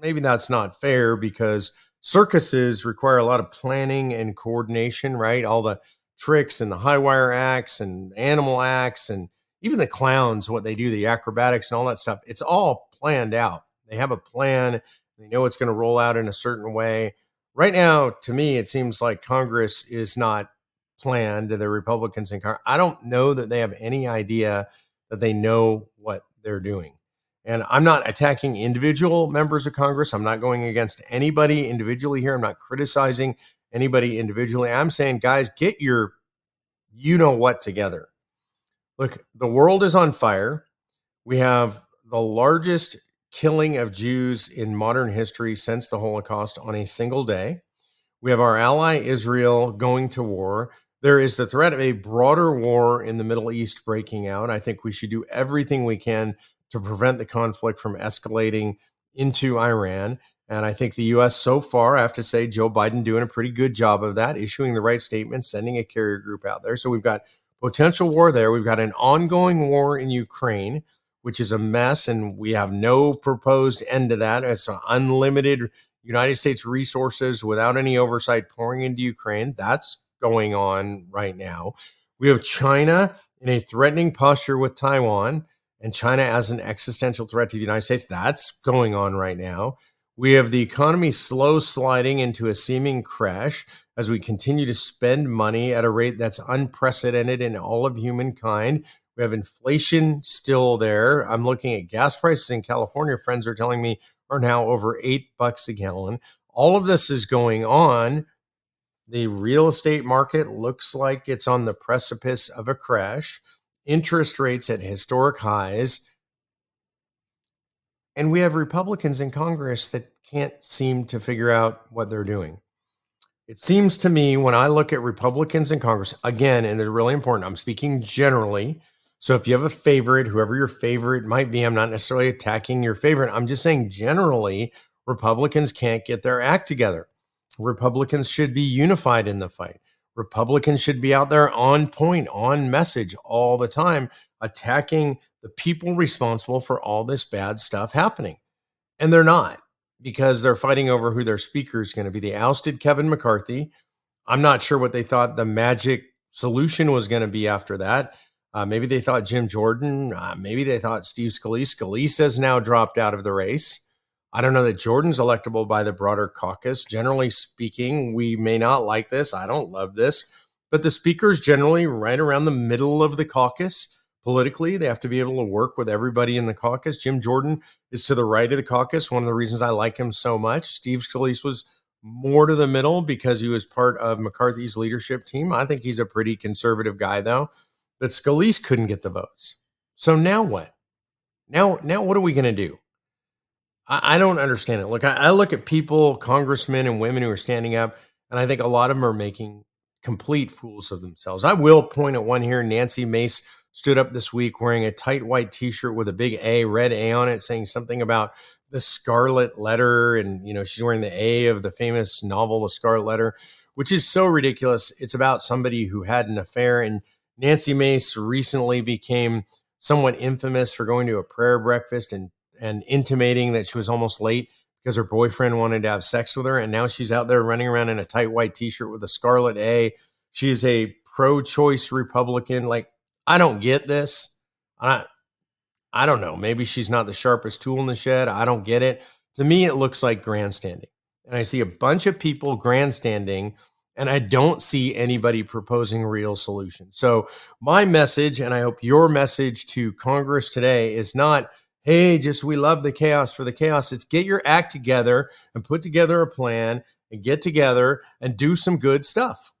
maybe 0.00 0.18
that's 0.18 0.50
not 0.50 0.80
fair 0.80 1.16
because 1.16 1.72
circuses 2.00 2.84
require 2.84 3.18
a 3.18 3.24
lot 3.24 3.38
of 3.38 3.52
planning 3.52 4.12
and 4.12 4.36
coordination, 4.36 5.16
right? 5.16 5.44
All 5.44 5.62
the 5.62 5.78
tricks 6.18 6.60
and 6.60 6.72
the 6.72 6.78
high 6.78 6.98
wire 6.98 7.30
acts 7.30 7.80
and 7.80 8.12
animal 8.16 8.60
acts 8.60 9.08
and 9.08 9.28
even 9.62 9.78
the 9.78 9.86
clowns, 9.86 10.50
what 10.50 10.64
they 10.64 10.74
do, 10.74 10.90
the 10.90 11.06
acrobatics 11.06 11.70
and 11.70 11.78
all 11.78 11.86
that 11.86 12.00
stuff. 12.00 12.18
It's 12.26 12.42
all 12.42 12.88
planned 12.92 13.34
out. 13.34 13.62
They 13.88 13.96
have 13.96 14.10
a 14.10 14.16
plan. 14.16 14.82
They 15.20 15.28
know 15.28 15.44
it's 15.44 15.56
going 15.56 15.66
to 15.66 15.74
roll 15.74 15.98
out 15.98 16.16
in 16.16 16.28
a 16.28 16.32
certain 16.32 16.72
way. 16.72 17.14
Right 17.54 17.74
now, 17.74 18.10
to 18.22 18.32
me, 18.32 18.56
it 18.56 18.68
seems 18.68 19.02
like 19.02 19.22
Congress 19.22 19.86
is 19.86 20.16
not 20.16 20.50
planned. 20.98 21.50
the 21.50 21.68
Republicans 21.68 22.32
in 22.32 22.40
Congress. 22.40 22.62
I 22.64 22.78
don't 22.78 23.02
know 23.04 23.34
that 23.34 23.50
they 23.50 23.58
have 23.60 23.74
any 23.78 24.08
idea 24.08 24.68
that 25.10 25.20
they 25.20 25.32
know 25.32 25.88
what 25.96 26.22
they're 26.42 26.60
doing. 26.60 26.96
And 27.44 27.64
I'm 27.68 27.84
not 27.84 28.08
attacking 28.08 28.56
individual 28.56 29.30
members 29.30 29.66
of 29.66 29.72
Congress. 29.74 30.12
I'm 30.14 30.24
not 30.24 30.40
going 30.40 30.64
against 30.64 31.02
anybody 31.10 31.68
individually 31.68 32.20
here. 32.20 32.34
I'm 32.34 32.40
not 32.40 32.58
criticizing 32.58 33.36
anybody 33.72 34.18
individually. 34.18 34.70
I'm 34.70 34.90
saying, 34.90 35.18
guys, 35.18 35.50
get 35.58 35.80
your 35.80 36.14
you 36.92 37.18
know 37.18 37.30
what 37.30 37.62
together. 37.62 38.08
Look, 38.98 39.24
the 39.34 39.46
world 39.46 39.82
is 39.82 39.94
on 39.94 40.12
fire. 40.12 40.66
We 41.24 41.38
have 41.38 41.84
the 42.10 42.20
largest 42.20 42.98
killing 43.30 43.76
of 43.76 43.92
Jews 43.92 44.48
in 44.48 44.76
modern 44.76 45.12
history 45.12 45.54
since 45.54 45.88
the 45.88 45.98
Holocaust 45.98 46.58
on 46.58 46.74
a 46.74 46.86
single 46.86 47.24
day. 47.24 47.60
We 48.20 48.30
have 48.30 48.40
our 48.40 48.56
ally 48.56 48.96
Israel 48.96 49.72
going 49.72 50.08
to 50.10 50.22
war. 50.22 50.70
There 51.02 51.18
is 51.18 51.36
the 51.36 51.46
threat 51.46 51.72
of 51.72 51.80
a 51.80 51.92
broader 51.92 52.52
war 52.52 53.02
in 53.02 53.16
the 53.16 53.24
Middle 53.24 53.50
East 53.50 53.84
breaking 53.84 54.28
out. 54.28 54.50
I 54.50 54.58
think 54.58 54.84
we 54.84 54.92
should 54.92 55.10
do 55.10 55.24
everything 55.32 55.84
we 55.84 55.96
can 55.96 56.36
to 56.70 56.80
prevent 56.80 57.18
the 57.18 57.24
conflict 57.24 57.78
from 57.78 57.96
escalating 57.96 58.76
into 59.14 59.58
Iran. 59.58 60.18
And 60.48 60.66
I 60.66 60.72
think 60.72 60.94
the 60.94 61.04
U.S. 61.04 61.36
so 61.36 61.60
far, 61.60 61.96
I 61.96 62.02
have 62.02 62.12
to 62.14 62.22
say, 62.22 62.48
Joe 62.48 62.68
Biden 62.68 63.04
doing 63.04 63.22
a 63.22 63.26
pretty 63.26 63.50
good 63.50 63.74
job 63.74 64.02
of 64.02 64.16
that, 64.16 64.36
issuing 64.36 64.74
the 64.74 64.80
right 64.80 65.00
statements, 65.00 65.50
sending 65.50 65.78
a 65.78 65.84
carrier 65.84 66.18
group 66.18 66.44
out 66.44 66.62
there. 66.62 66.76
So 66.76 66.90
we've 66.90 67.02
got 67.02 67.22
potential 67.60 68.10
war 68.10 68.32
there. 68.32 68.50
We've 68.50 68.64
got 68.64 68.80
an 68.80 68.92
ongoing 68.92 69.68
war 69.68 69.96
in 69.96 70.10
Ukraine, 70.10 70.82
which 71.22 71.40
is 71.40 71.52
a 71.52 71.58
mess, 71.58 72.08
and 72.08 72.36
we 72.36 72.52
have 72.52 72.72
no 72.72 73.12
proposed 73.12 73.82
end 73.90 74.10
to 74.10 74.16
that. 74.16 74.44
It's 74.44 74.68
unlimited 74.88 75.70
United 76.02 76.36
States 76.36 76.64
resources 76.64 77.44
without 77.44 77.76
any 77.76 77.98
oversight 77.98 78.48
pouring 78.48 78.82
into 78.82 79.02
Ukraine. 79.02 79.54
That's 79.56 80.02
going 80.20 80.54
on 80.54 81.06
right 81.10 81.36
now. 81.36 81.74
We 82.18 82.28
have 82.28 82.42
China 82.42 83.14
in 83.40 83.48
a 83.48 83.60
threatening 83.60 84.12
posture 84.12 84.58
with 84.58 84.74
Taiwan, 84.74 85.46
and 85.80 85.94
China 85.94 86.22
as 86.22 86.50
an 86.50 86.60
existential 86.60 87.26
threat 87.26 87.50
to 87.50 87.56
the 87.56 87.62
United 87.62 87.82
States. 87.82 88.04
That's 88.04 88.50
going 88.50 88.94
on 88.94 89.14
right 89.14 89.38
now. 89.38 89.78
We 90.16 90.32
have 90.32 90.50
the 90.50 90.60
economy 90.60 91.10
slow 91.10 91.58
sliding 91.58 92.18
into 92.18 92.46
a 92.46 92.54
seeming 92.54 93.02
crash 93.02 93.66
as 94.00 94.08
we 94.10 94.18
continue 94.18 94.64
to 94.64 94.72
spend 94.72 95.30
money 95.30 95.74
at 95.74 95.84
a 95.84 95.90
rate 95.90 96.16
that's 96.16 96.40
unprecedented 96.48 97.42
in 97.42 97.54
all 97.54 97.84
of 97.84 97.98
humankind. 97.98 98.86
We 99.14 99.22
have 99.22 99.34
inflation 99.34 100.22
still 100.24 100.78
there. 100.78 101.20
I'm 101.30 101.44
looking 101.44 101.74
at 101.74 101.88
gas 101.88 102.18
prices 102.18 102.48
in 102.48 102.62
California. 102.62 103.18
Friends 103.18 103.46
are 103.46 103.54
telling 103.54 103.82
me 103.82 104.00
are 104.30 104.40
now 104.40 104.64
over 104.64 104.98
eight 105.02 105.28
bucks 105.36 105.68
a 105.68 105.74
gallon. 105.74 106.18
All 106.48 106.78
of 106.78 106.86
this 106.86 107.10
is 107.10 107.26
going 107.26 107.62
on. 107.62 108.24
The 109.06 109.26
real 109.26 109.68
estate 109.68 110.06
market 110.06 110.48
looks 110.48 110.94
like 110.94 111.28
it's 111.28 111.46
on 111.46 111.66
the 111.66 111.74
precipice 111.74 112.48
of 112.48 112.68
a 112.68 112.74
crash. 112.74 113.42
Interest 113.84 114.38
rates 114.38 114.70
at 114.70 114.80
historic 114.80 115.38
highs 115.40 116.08
and 118.16 118.30
we 118.30 118.40
have 118.40 118.54
Republicans 118.54 119.20
in 119.20 119.30
Congress 119.30 119.88
that 119.90 120.12
can't 120.28 120.54
seem 120.64 121.04
to 121.06 121.20
figure 121.20 121.50
out 121.50 121.82
what 121.90 122.10
they're 122.10 122.24
doing. 122.24 122.60
It 123.50 123.58
seems 123.58 123.98
to 123.98 124.08
me 124.08 124.36
when 124.36 124.54
I 124.54 124.68
look 124.68 124.92
at 124.92 125.00
Republicans 125.00 125.72
in 125.72 125.80
Congress, 125.80 126.14
again, 126.22 126.64
and 126.64 126.78
they're 126.78 126.88
really 126.88 127.14
important, 127.14 127.44
I'm 127.44 127.56
speaking 127.56 128.00
generally. 128.00 128.80
So 129.18 129.34
if 129.34 129.48
you 129.48 129.54
have 129.54 129.64
a 129.64 129.68
favorite, 129.68 130.28
whoever 130.28 130.54
your 130.54 130.68
favorite 130.68 131.24
might 131.24 131.50
be, 131.50 131.64
I'm 131.64 131.74
not 131.74 131.90
necessarily 131.90 132.28
attacking 132.28 132.84
your 132.84 132.94
favorite. 132.94 133.34
I'm 133.34 133.48
just 133.48 133.64
saying 133.64 133.90
generally, 133.90 134.72
Republicans 135.04 135.72
can't 135.72 136.04
get 136.04 136.22
their 136.22 136.40
act 136.40 136.68
together. 136.68 137.08
Republicans 137.58 138.30
should 138.30 138.54
be 138.54 138.62
unified 138.62 139.26
in 139.26 139.40
the 139.40 139.48
fight. 139.48 139.80
Republicans 140.14 140.80
should 140.80 141.00
be 141.00 141.12
out 141.12 141.28
there 141.28 141.50
on 141.50 141.88
point, 141.88 142.28
on 142.32 142.70
message 142.70 143.16
all 143.24 143.58
the 143.58 143.66
time, 143.66 144.10
attacking 144.40 145.18
the 145.42 145.48
people 145.48 145.96
responsible 145.96 146.60
for 146.60 146.80
all 146.80 147.02
this 147.02 147.24
bad 147.24 147.58
stuff 147.58 147.94
happening. 147.94 148.36
And 149.00 149.12
they're 149.12 149.24
not 149.24 149.60
because 150.02 150.42
they're 150.42 150.56
fighting 150.56 150.88
over 150.88 151.12
who 151.12 151.24
their 151.24 151.38
speaker 151.38 151.80
is 151.80 151.92
going 151.92 152.06
to 152.06 152.10
be. 152.10 152.20
They 152.20 152.34
ousted 152.34 152.80
Kevin 152.80 153.08
McCarthy. 153.08 153.70
I'm 154.26 154.42
not 154.42 154.62
sure 154.62 154.78
what 154.78 154.92
they 154.92 155.02
thought 155.02 155.36
the 155.36 155.44
magic 155.44 156.04
solution 156.28 156.92
was 156.92 157.08
going 157.08 157.22
to 157.22 157.28
be 157.28 157.48
after 157.48 157.76
that. 157.78 158.14
Uh, 158.52 158.66
maybe 158.66 158.86
they 158.86 159.00
thought 159.00 159.24
Jim 159.24 159.48
Jordan. 159.48 160.12
Uh, 160.14 160.34
maybe 160.38 160.64
they 160.64 160.78
thought 160.78 161.06
Steve 161.06 161.30
Scalise. 161.30 161.74
Scalise 161.74 162.18
has 162.18 162.38
now 162.38 162.58
dropped 162.58 162.98
out 162.98 163.14
of 163.14 163.24
the 163.24 163.32
race. 163.32 163.86
I 164.32 164.40
don't 164.40 164.52
know 164.52 164.64
that 164.64 164.78
Jordan's 164.78 165.18
electable 165.18 165.66
by 165.66 165.82
the 165.82 165.92
broader 165.92 166.28
caucus. 166.28 166.84
Generally 166.84 167.30
speaking, 167.30 168.14
we 168.14 168.36
may 168.36 168.58
not 168.58 168.84
like 168.84 169.10
this. 169.10 169.34
I 169.34 169.46
don't 169.46 169.70
love 169.70 169.94
this, 169.94 170.32
but 170.70 170.82
the 170.82 170.90
speaker's 170.90 171.40
generally 171.40 171.86
right 171.86 172.18
around 172.18 172.44
the 172.44 172.52
middle 172.52 173.02
of 173.02 173.16
the 173.16 173.24
caucus 173.24 173.99
politically. 174.22 174.76
They 174.76 174.86
have 174.86 175.00
to 175.00 175.08
be 175.08 175.20
able 175.20 175.38
to 175.38 175.44
work 175.44 175.76
with 175.78 175.88
everybody 175.88 176.36
in 176.36 176.46
the 176.46 176.54
caucus. 176.54 176.96
Jim 176.96 177.20
Jordan 177.20 177.62
is 177.90 178.04
to 178.06 178.14
the 178.14 178.24
right 178.24 178.50
of 178.50 178.56
the 178.56 178.62
caucus. 178.62 179.10
One 179.10 179.22
of 179.22 179.26
the 179.26 179.34
reasons 179.34 179.62
I 179.62 179.70
like 179.70 179.98
him 179.98 180.12
so 180.12 180.38
much. 180.38 180.66
Steve 180.66 181.00
Scalise 181.00 181.44
was 181.44 181.64
more 182.02 182.46
to 182.46 182.54
the 182.54 182.66
middle 182.66 183.02
because 183.02 183.40
he 183.40 183.48
was 183.48 183.66
part 183.66 183.98
of 183.98 184.18
McCarthy's 184.18 184.76
leadership 184.76 185.24
team. 185.24 185.52
I 185.52 185.64
think 185.64 185.82
he's 185.82 185.98
a 185.98 186.06
pretty 186.06 186.36
conservative 186.36 186.98
guy, 186.98 187.20
though. 187.20 187.50
But 187.98 188.10
Scalise 188.10 188.62
couldn't 188.62 188.86
get 188.86 189.02
the 189.02 189.10
votes. 189.10 189.56
So 189.94 190.16
now 190.16 190.42
what? 190.42 190.74
Now, 191.48 191.78
now 191.82 192.02
what 192.02 192.16
are 192.16 192.20
we 192.20 192.32
going 192.32 192.44
to 192.44 192.52
do? 192.52 192.78
I, 193.86 194.14
I, 194.14 194.18
don't 194.18 194.38
understand 194.38 194.80
it. 194.80 194.86
Look, 194.86 195.04
I, 195.04 195.14
I 195.14 195.30
look 195.30 195.52
at 195.52 195.66
people, 195.66 196.16
congressmen 196.16 196.86
and 196.86 197.00
women 197.00 197.22
who 197.22 197.28
are 197.28 197.36
standing 197.36 197.74
up, 197.74 197.98
and 198.30 198.40
I 198.40 198.46
think 198.46 198.62
a 198.62 198.66
lot 198.66 198.90
of 198.90 198.96
them 198.96 199.04
are 199.04 199.12
making 199.12 199.64
complete 200.02 200.50
fools 200.50 200.90
of 200.90 201.02
themselves. 201.02 201.44
I 201.44 201.52
will 201.52 201.82
point 201.82 202.16
at 202.16 202.24
one 202.24 202.42
here, 202.42 202.62
Nancy 202.62 203.04
Mace 203.04 203.59
stood 203.72 203.98
up 203.98 204.12
this 204.12 204.32
week 204.32 204.60
wearing 204.60 204.84
a 204.84 204.92
tight 204.92 205.24
white 205.24 205.52
t-shirt 205.52 205.94
with 205.94 206.08
a 206.08 206.12
big 206.12 206.38
A, 206.42 206.64
red 206.64 206.92
A 206.92 207.12
on 207.12 207.28
it, 207.28 207.42
saying 207.42 207.66
something 207.66 208.02
about 208.02 208.32
the 208.70 208.80
Scarlet 208.80 209.58
Letter, 209.58 210.16
and 210.16 210.46
you 210.46 210.54
know 210.54 210.64
she's 210.64 210.82
wearing 210.82 211.00
the 211.00 211.12
A 211.12 211.46
of 211.46 211.62
the 211.62 211.70
famous 211.70 212.22
novel, 212.22 212.62
The 212.62 212.68
Scarlet 212.68 213.04
Letter, 213.04 213.34
which 213.74 213.90
is 213.90 214.08
so 214.08 214.26
ridiculous. 214.26 214.92
It's 215.00 215.14
about 215.14 215.42
somebody 215.42 215.86
who 215.86 216.04
had 216.04 216.28
an 216.28 216.38
affair, 216.38 216.80
and 216.80 217.02
Nancy 217.36 217.74
Mace 217.74 218.16
recently 218.16 218.80
became 218.80 219.44
somewhat 219.78 220.18
infamous 220.20 220.74
for 220.74 220.84
going 220.84 221.06
to 221.06 221.18
a 221.18 221.24
prayer 221.24 221.58
breakfast 221.58 222.12
and 222.12 222.30
and 222.60 222.84
intimating 222.86 223.54
that 223.54 223.66
she 223.66 223.78
was 223.78 223.88
almost 223.88 224.20
late 224.20 224.50
because 224.82 224.96
her 224.96 225.04
boyfriend 225.04 225.58
wanted 225.58 225.82
to 225.82 225.90
have 225.90 226.04
sex 226.04 226.36
with 226.36 226.46
her, 226.46 226.58
and 226.58 226.70
now 226.70 226.86
she's 226.86 227.12
out 227.12 227.28
there 227.28 227.42
running 227.42 227.68
around 227.68 227.88
in 227.88 227.98
a 227.98 228.04
tight 228.04 228.30
white 228.30 228.54
t-shirt 228.54 228.90
with 228.90 229.02
a 229.02 229.08
Scarlet 229.08 229.56
A. 229.56 229.92
She 230.32 230.50
is 230.50 230.64
a 230.64 230.94
pro-choice 231.04 231.90
Republican. 231.90 232.66
Like 232.66 232.88
I 233.30 233.38
don't 233.38 233.60
get 233.60 233.86
this. 233.86 234.40
I 234.80 235.04
I 235.92 236.04
don't 236.04 236.20
know. 236.20 236.34
Maybe 236.34 236.64
she's 236.64 236.90
not 236.90 237.06
the 237.06 237.14
sharpest 237.14 237.62
tool 237.62 237.78
in 237.78 237.86
the 237.86 237.94
shed. 237.94 238.26
I 238.26 238.44
don't 238.44 238.64
get 238.64 238.82
it. 238.82 239.04
To 239.34 239.44
me, 239.44 239.66
it 239.66 239.74
looks 239.74 240.02
like 240.02 240.24
grandstanding. 240.24 240.88
And 241.26 241.36
I 241.36 241.42
see 241.42 241.60
a 241.60 241.66
bunch 241.66 242.06
of 242.06 242.18
people 242.18 242.56
grandstanding, 242.56 243.54
and 243.94 244.10
I 244.10 244.18
don't 244.18 244.60
see 244.60 244.96
anybody 244.96 245.44
proposing 245.44 246.04
real 246.04 246.34
solutions. 246.34 246.98
So, 246.98 247.28
my 247.60 247.84
message, 247.84 248.40
and 248.40 248.52
I 248.52 248.62
hope 248.62 248.78
your 248.82 249.08
message 249.08 249.66
to 249.66 249.92
Congress 249.92 250.50
today 250.50 250.92
is 250.94 251.14
not, 251.14 251.50
hey, 251.82 252.18
just 252.18 252.42
we 252.42 252.56
love 252.56 252.82
the 252.82 252.90
chaos 252.90 253.32
for 253.32 253.44
the 253.44 253.52
chaos. 253.52 253.92
It's 253.92 254.04
get 254.04 254.26
your 254.26 254.42
act 254.44 254.72
together 254.72 255.30
and 255.54 255.62
put 255.62 255.82
together 255.82 256.20
a 256.20 256.26
plan 256.26 256.82
and 257.12 257.22
get 257.22 257.42
together 257.42 258.02
and 258.20 258.36
do 258.36 258.56
some 258.56 258.76
good 258.76 259.04
stuff. 259.04 259.54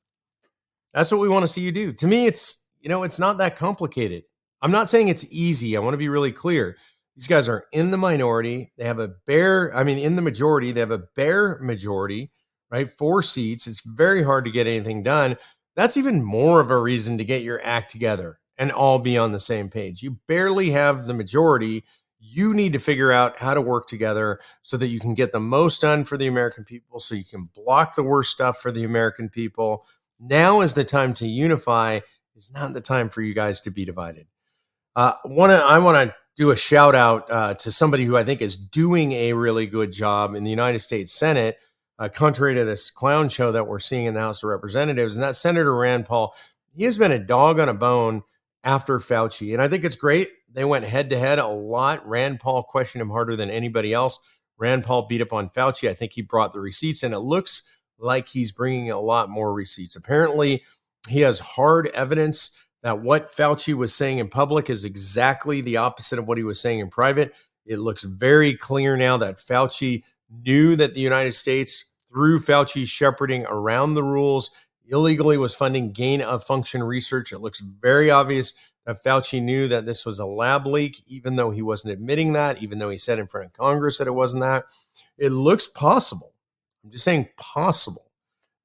That's 0.92 1.12
what 1.12 1.20
we 1.20 1.28
want 1.28 1.44
to 1.44 1.52
see 1.52 1.60
you 1.60 1.70
do. 1.70 1.92
To 1.92 2.08
me, 2.08 2.26
it's 2.26 2.66
you 2.80 2.88
know, 2.88 3.02
it's 3.02 3.18
not 3.18 3.38
that 3.38 3.56
complicated. 3.56 4.24
I'm 4.62 4.70
not 4.70 4.90
saying 4.90 5.08
it's 5.08 5.26
easy. 5.32 5.76
I 5.76 5.80
want 5.80 5.94
to 5.94 5.98
be 5.98 6.08
really 6.08 6.32
clear. 6.32 6.76
These 7.16 7.26
guys 7.26 7.48
are 7.48 7.66
in 7.72 7.90
the 7.90 7.96
minority. 7.96 8.72
They 8.78 8.84
have 8.84 8.98
a 8.98 9.08
bare, 9.26 9.74
I 9.76 9.84
mean, 9.84 9.98
in 9.98 10.16
the 10.16 10.22
majority, 10.22 10.72
they 10.72 10.80
have 10.80 10.90
a 10.90 11.04
bare 11.16 11.58
majority, 11.60 12.30
right? 12.70 12.88
Four 12.88 13.22
seats. 13.22 13.66
It's 13.66 13.82
very 13.84 14.22
hard 14.22 14.44
to 14.44 14.50
get 14.50 14.66
anything 14.66 15.02
done. 15.02 15.36
That's 15.76 15.96
even 15.96 16.22
more 16.22 16.60
of 16.60 16.70
a 16.70 16.80
reason 16.80 17.18
to 17.18 17.24
get 17.24 17.42
your 17.42 17.60
act 17.64 17.90
together 17.90 18.38
and 18.58 18.70
all 18.70 18.98
be 18.98 19.16
on 19.16 19.32
the 19.32 19.40
same 19.40 19.70
page. 19.70 20.02
You 20.02 20.18
barely 20.28 20.70
have 20.70 21.06
the 21.06 21.14
majority. 21.14 21.84
You 22.18 22.52
need 22.52 22.74
to 22.74 22.78
figure 22.78 23.12
out 23.12 23.38
how 23.38 23.54
to 23.54 23.60
work 23.60 23.86
together 23.86 24.40
so 24.62 24.76
that 24.76 24.88
you 24.88 25.00
can 25.00 25.14
get 25.14 25.32
the 25.32 25.40
most 25.40 25.80
done 25.80 26.04
for 26.04 26.18
the 26.18 26.26
American 26.26 26.64
people, 26.64 27.00
so 27.00 27.14
you 27.14 27.24
can 27.24 27.48
block 27.54 27.94
the 27.94 28.02
worst 28.02 28.30
stuff 28.30 28.60
for 28.60 28.70
the 28.70 28.84
American 28.84 29.30
people. 29.30 29.86
Now 30.18 30.60
is 30.60 30.74
the 30.74 30.84
time 30.84 31.14
to 31.14 31.26
unify 31.26 32.00
is 32.40 32.50
not 32.50 32.72
the 32.72 32.80
time 32.80 33.10
for 33.10 33.20
you 33.20 33.34
guys 33.34 33.60
to 33.60 33.70
be 33.70 33.84
divided. 33.84 34.26
Uh, 34.96 35.12
wanna, 35.26 35.56
I 35.56 35.78
want 35.78 36.08
to 36.08 36.14
do 36.36 36.50
a 36.50 36.56
shout 36.56 36.94
out 36.94 37.30
uh, 37.30 37.54
to 37.54 37.70
somebody 37.70 38.04
who 38.04 38.16
I 38.16 38.24
think 38.24 38.40
is 38.40 38.56
doing 38.56 39.12
a 39.12 39.34
really 39.34 39.66
good 39.66 39.92
job 39.92 40.34
in 40.34 40.42
the 40.42 40.50
United 40.50 40.78
States 40.78 41.12
Senate, 41.12 41.58
uh, 41.98 42.08
contrary 42.08 42.54
to 42.54 42.64
this 42.64 42.90
clown 42.90 43.28
show 43.28 43.52
that 43.52 43.66
we're 43.66 43.78
seeing 43.78 44.06
in 44.06 44.14
the 44.14 44.20
House 44.20 44.42
of 44.42 44.48
Representatives, 44.48 45.16
and 45.16 45.22
that's 45.22 45.38
Senator 45.38 45.76
Rand 45.76 46.06
Paul. 46.06 46.34
He 46.74 46.84
has 46.84 46.96
been 46.96 47.12
a 47.12 47.18
dog 47.18 47.60
on 47.60 47.68
a 47.68 47.74
bone 47.74 48.22
after 48.64 48.98
Fauci, 48.98 49.52
and 49.52 49.60
I 49.60 49.68
think 49.68 49.84
it's 49.84 49.96
great. 49.96 50.30
They 50.50 50.64
went 50.64 50.86
head 50.86 51.10
to 51.10 51.18
head 51.18 51.38
a 51.38 51.46
lot. 51.46 52.06
Rand 52.08 52.40
Paul 52.40 52.62
questioned 52.62 53.02
him 53.02 53.10
harder 53.10 53.36
than 53.36 53.50
anybody 53.50 53.92
else. 53.92 54.18
Rand 54.56 54.84
Paul 54.84 55.06
beat 55.06 55.20
up 55.20 55.32
on 55.32 55.50
Fauci. 55.50 55.88
I 55.88 55.94
think 55.94 56.12
he 56.12 56.22
brought 56.22 56.52
the 56.54 56.60
receipts, 56.60 57.02
and 57.02 57.12
it 57.12 57.20
looks 57.20 57.82
like 57.98 58.28
he's 58.28 58.50
bringing 58.50 58.90
a 58.90 58.98
lot 58.98 59.28
more 59.28 59.52
receipts. 59.52 59.94
Apparently, 59.94 60.64
he 61.08 61.20
has 61.20 61.40
hard 61.40 61.88
evidence 61.88 62.56
that 62.82 63.00
what 63.00 63.30
Fauci 63.30 63.74
was 63.74 63.94
saying 63.94 64.18
in 64.18 64.28
public 64.28 64.70
is 64.70 64.84
exactly 64.84 65.60
the 65.60 65.76
opposite 65.76 66.18
of 66.18 66.28
what 66.28 66.38
he 66.38 66.44
was 66.44 66.60
saying 66.60 66.80
in 66.80 66.88
private. 66.88 67.34
It 67.66 67.78
looks 67.78 68.04
very 68.04 68.54
clear 68.54 68.96
now 68.96 69.16
that 69.18 69.36
Fauci 69.36 70.04
knew 70.30 70.76
that 70.76 70.94
the 70.94 71.00
United 71.00 71.32
States, 71.32 71.84
through 72.08 72.40
Fauci's 72.40 72.88
shepherding 72.88 73.46
around 73.46 73.94
the 73.94 74.02
rules, 74.02 74.50
illegally 74.88 75.38
was 75.38 75.54
funding 75.54 75.92
gain 75.92 76.22
of 76.22 76.44
function 76.44 76.82
research. 76.82 77.32
It 77.32 77.38
looks 77.38 77.60
very 77.60 78.10
obvious 78.10 78.54
that 78.86 79.04
Fauci 79.04 79.42
knew 79.42 79.68
that 79.68 79.86
this 79.86 80.06
was 80.06 80.18
a 80.18 80.26
lab 80.26 80.66
leak, 80.66 80.98
even 81.06 81.36
though 81.36 81.50
he 81.50 81.62
wasn't 81.62 81.92
admitting 81.92 82.32
that, 82.32 82.62
even 82.62 82.78
though 82.78 82.90
he 82.90 82.98
said 82.98 83.18
in 83.18 83.26
front 83.26 83.46
of 83.46 83.52
Congress 83.52 83.98
that 83.98 84.08
it 84.08 84.12
wasn't 84.12 84.42
that. 84.42 84.64
It 85.18 85.30
looks 85.30 85.68
possible. 85.68 86.32
I'm 86.82 86.90
just 86.90 87.04
saying 87.04 87.28
possible 87.36 88.09